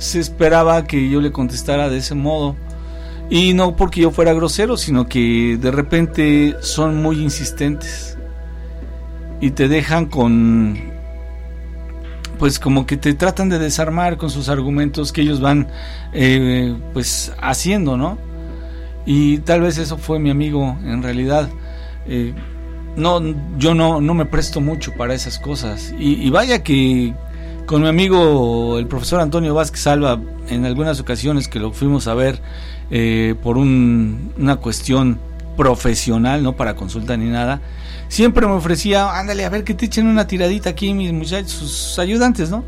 [0.00, 2.56] se esperaba que yo le contestara de ese modo.
[3.28, 8.16] Y no porque yo fuera grosero, sino que de repente son muy insistentes.
[9.40, 10.90] Y te dejan con...
[12.38, 15.68] Pues como que te tratan de desarmar con sus argumentos que ellos van
[16.14, 18.16] eh, pues haciendo, ¿no?
[19.04, 21.50] Y tal vez eso fue mi amigo en realidad.
[22.06, 22.32] Eh,
[22.96, 23.20] no,
[23.58, 25.94] yo no, no me presto mucho para esas cosas.
[25.98, 27.14] Y, vaya que
[27.70, 30.18] con mi amigo el profesor Antonio Vázquez Alba,
[30.48, 32.42] en algunas ocasiones que lo fuimos a ver
[32.90, 35.20] eh, por una cuestión
[35.56, 37.60] profesional, no para consulta ni nada,
[38.08, 41.98] siempre me ofrecía, ándale, a ver que te echen una tiradita aquí mis muchachos, sus
[42.00, 42.64] ayudantes, ¿no?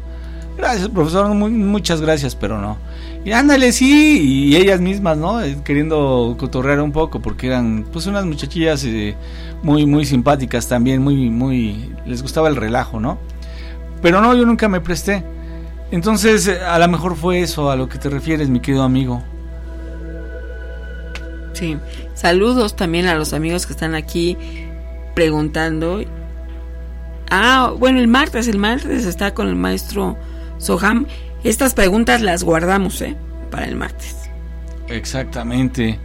[0.56, 2.78] Gracias, profesor, muchas gracias, pero no.
[3.24, 5.42] Y ándale, sí, y ellas mismas, ¿no?
[5.42, 9.16] Eh, queriendo cotorrear un poco, porque eran pues unas muchachillas eh,
[9.64, 13.18] muy, muy simpáticas también, muy, muy, les gustaba el relajo, ¿no?
[14.02, 15.24] Pero no, yo nunca me presté.
[15.90, 19.22] Entonces, eh, a lo mejor fue eso a lo que te refieres, mi querido amigo.
[21.52, 21.78] Sí,
[22.14, 24.36] saludos también a los amigos que están aquí
[25.14, 26.02] preguntando.
[27.30, 30.18] Ah, bueno, el martes, el martes está con el maestro
[30.58, 31.06] Soham
[31.44, 33.16] estas preguntas las guardamos, ¿eh?
[33.50, 34.16] Para el martes.
[34.88, 35.98] Exactamente.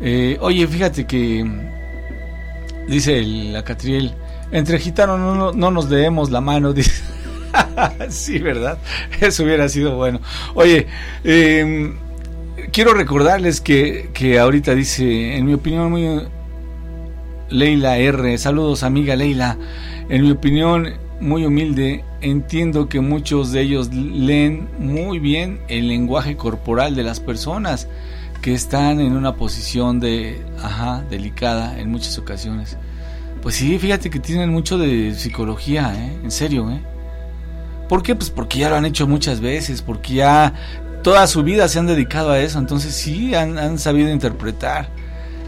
[0.00, 1.44] Eh, oye, fíjate que
[2.86, 4.14] Dice la Catriel,
[4.52, 7.02] entre gitanos no, no, nos debemos la mano, dice.
[8.08, 8.78] sí, ¿verdad?
[9.20, 10.20] Eso hubiera sido bueno.
[10.54, 10.86] Oye,
[11.24, 11.96] em,
[12.72, 16.22] quiero recordarles que, que ahorita dice, en mi opinión, muy
[17.48, 18.38] Leila R.
[18.38, 19.56] Saludos, amiga Leila.
[20.08, 26.36] En mi opinión, muy humilde, entiendo que muchos de ellos leen muy bien el lenguaje
[26.36, 27.88] corporal de las personas
[28.42, 32.76] que están en una posición de, ajá, delicada en muchas ocasiones.
[33.42, 36.18] Pues sí, fíjate que tienen mucho de psicología, ¿eh?
[36.22, 36.80] En serio, ¿eh?
[37.88, 38.14] ¿Por qué?
[38.14, 40.52] Pues porque ya lo han hecho muchas veces, porque ya
[41.02, 44.88] toda su vida se han dedicado a eso, entonces sí han, sabido interpretar.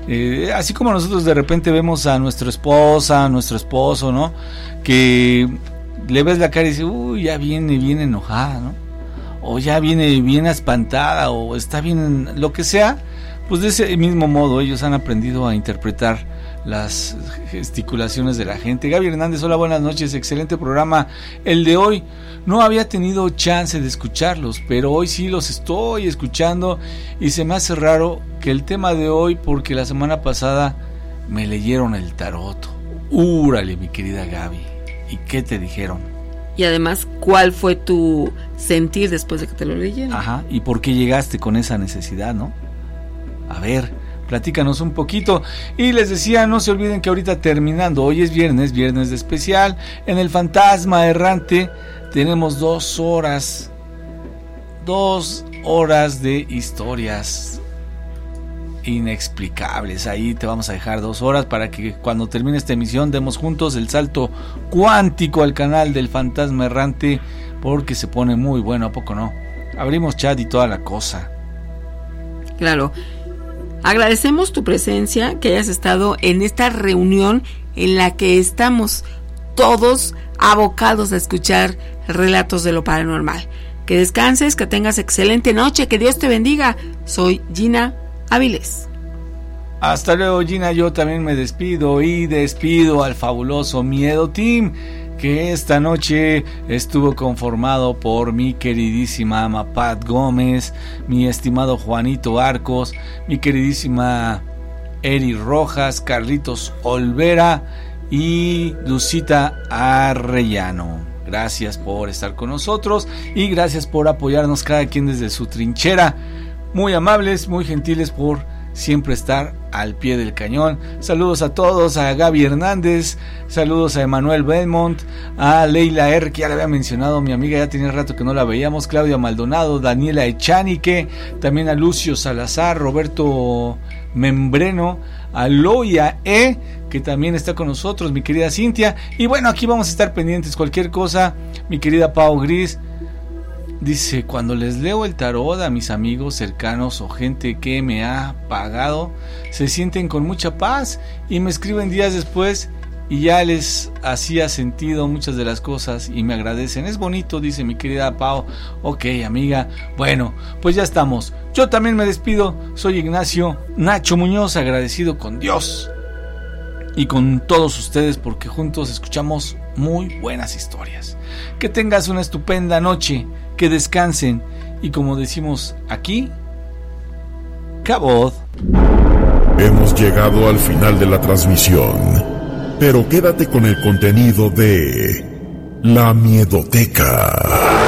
[0.06, 4.32] Eh, así como nosotros de repente vemos a nuestra esposa, a nuestro esposo, ¿no?
[4.84, 5.48] Que
[6.08, 8.74] le ves la cara y dices, uy, ya viene bien enojada, ¿no?
[9.42, 12.98] O ya viene bien espantada, o está bien, lo que sea.
[13.48, 16.37] Pues de ese mismo modo ellos han aprendido a interpretar
[16.68, 17.16] las
[17.50, 18.90] gesticulaciones de la gente.
[18.90, 21.08] Gaby Hernández, hola, buenas noches, excelente programa.
[21.46, 22.04] El de hoy
[22.44, 26.78] no había tenido chance de escucharlos, pero hoy sí los estoy escuchando
[27.20, 30.76] y se me hace raro que el tema de hoy, porque la semana pasada
[31.30, 32.68] me leyeron el tarot.
[33.10, 34.60] Úrale, mi querida Gaby.
[35.10, 36.00] ¿Y qué te dijeron?
[36.58, 40.12] Y además, ¿cuál fue tu sentir después de que te lo leyeron?
[40.12, 42.52] Ajá, ¿y por qué llegaste con esa necesidad, no?
[43.48, 43.90] A ver,
[44.28, 45.42] platícanos un poquito.
[45.76, 49.76] Y les decía, no se olviden que ahorita terminando, hoy es viernes, viernes de especial,
[50.06, 51.70] en el Fantasma Errante
[52.12, 53.70] tenemos dos horas,
[54.84, 57.60] dos horas de historias
[58.84, 60.06] inexplicables.
[60.06, 63.76] Ahí te vamos a dejar dos horas para que cuando termine esta emisión demos juntos
[63.76, 64.30] el salto
[64.70, 67.20] cuántico al canal del Fantasma Errante
[67.60, 69.32] porque se pone muy bueno, ¿a poco no?
[69.76, 71.30] Abrimos chat y toda la cosa.
[72.56, 72.92] Claro.
[73.82, 77.42] Agradecemos tu presencia, que hayas estado en esta reunión
[77.76, 79.04] en la que estamos
[79.54, 81.76] todos abocados a escuchar
[82.06, 83.48] relatos de lo paranormal.
[83.86, 86.76] Que descanses, que tengas excelente noche, que Dios te bendiga.
[87.04, 87.94] Soy Gina
[88.30, 88.88] Aviles.
[89.80, 94.72] Hasta luego Gina, yo también me despido y despido al fabuloso Miedo Team
[95.18, 100.72] que esta noche estuvo conformado por mi queridísima ama Pat Gómez,
[101.08, 102.94] mi estimado Juanito Arcos,
[103.26, 104.42] mi queridísima
[105.02, 107.64] Eri Rojas, Carlitos Olvera
[108.10, 111.00] y Lucita Arrellano.
[111.26, 116.16] Gracias por estar con nosotros y gracias por apoyarnos cada quien desde su trinchera.
[116.72, 118.38] Muy amables, muy gentiles por
[118.78, 120.78] siempre estar al pie del cañón.
[121.00, 123.18] Saludos a todos, a Gaby Hernández,
[123.48, 125.00] saludos a Emanuel Belmont,
[125.36, 128.34] a Leila R, que ya le había mencionado, mi amiga, ya tenía rato que no
[128.34, 131.08] la veíamos, Claudia Maldonado, Daniela Echanique,
[131.40, 133.78] también a Lucio Salazar, Roberto
[134.14, 135.00] Membreno,
[135.32, 136.56] a Loya E,
[136.88, 138.94] que también está con nosotros, mi querida Cintia.
[139.18, 141.34] Y bueno, aquí vamos a estar pendientes, cualquier cosa,
[141.68, 142.78] mi querida Pau Gris.
[143.80, 148.34] Dice, cuando les leo el tarot a mis amigos cercanos o gente que me ha
[148.48, 149.12] pagado,
[149.52, 150.98] se sienten con mucha paz
[151.28, 152.70] y me escriben días después
[153.08, 156.86] y ya les hacía sentido muchas de las cosas y me agradecen.
[156.86, 158.46] Es bonito, dice mi querida Pau.
[158.82, 159.68] Ok, amiga.
[159.96, 161.32] Bueno, pues ya estamos.
[161.54, 162.56] Yo también me despido.
[162.74, 165.90] Soy Ignacio Nacho Muñoz, agradecido con Dios
[166.96, 171.17] y con todos ustedes porque juntos escuchamos muy buenas historias.
[171.58, 174.42] Que tengas una estupenda noche que descansen
[174.82, 176.30] y como decimos aquí,
[177.82, 178.32] cabod.
[179.58, 181.96] Hemos llegado al final de la transmisión,
[182.78, 185.24] pero quédate con el contenido de
[185.82, 187.87] La Miedoteca.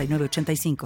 [0.07, 0.77] 906985.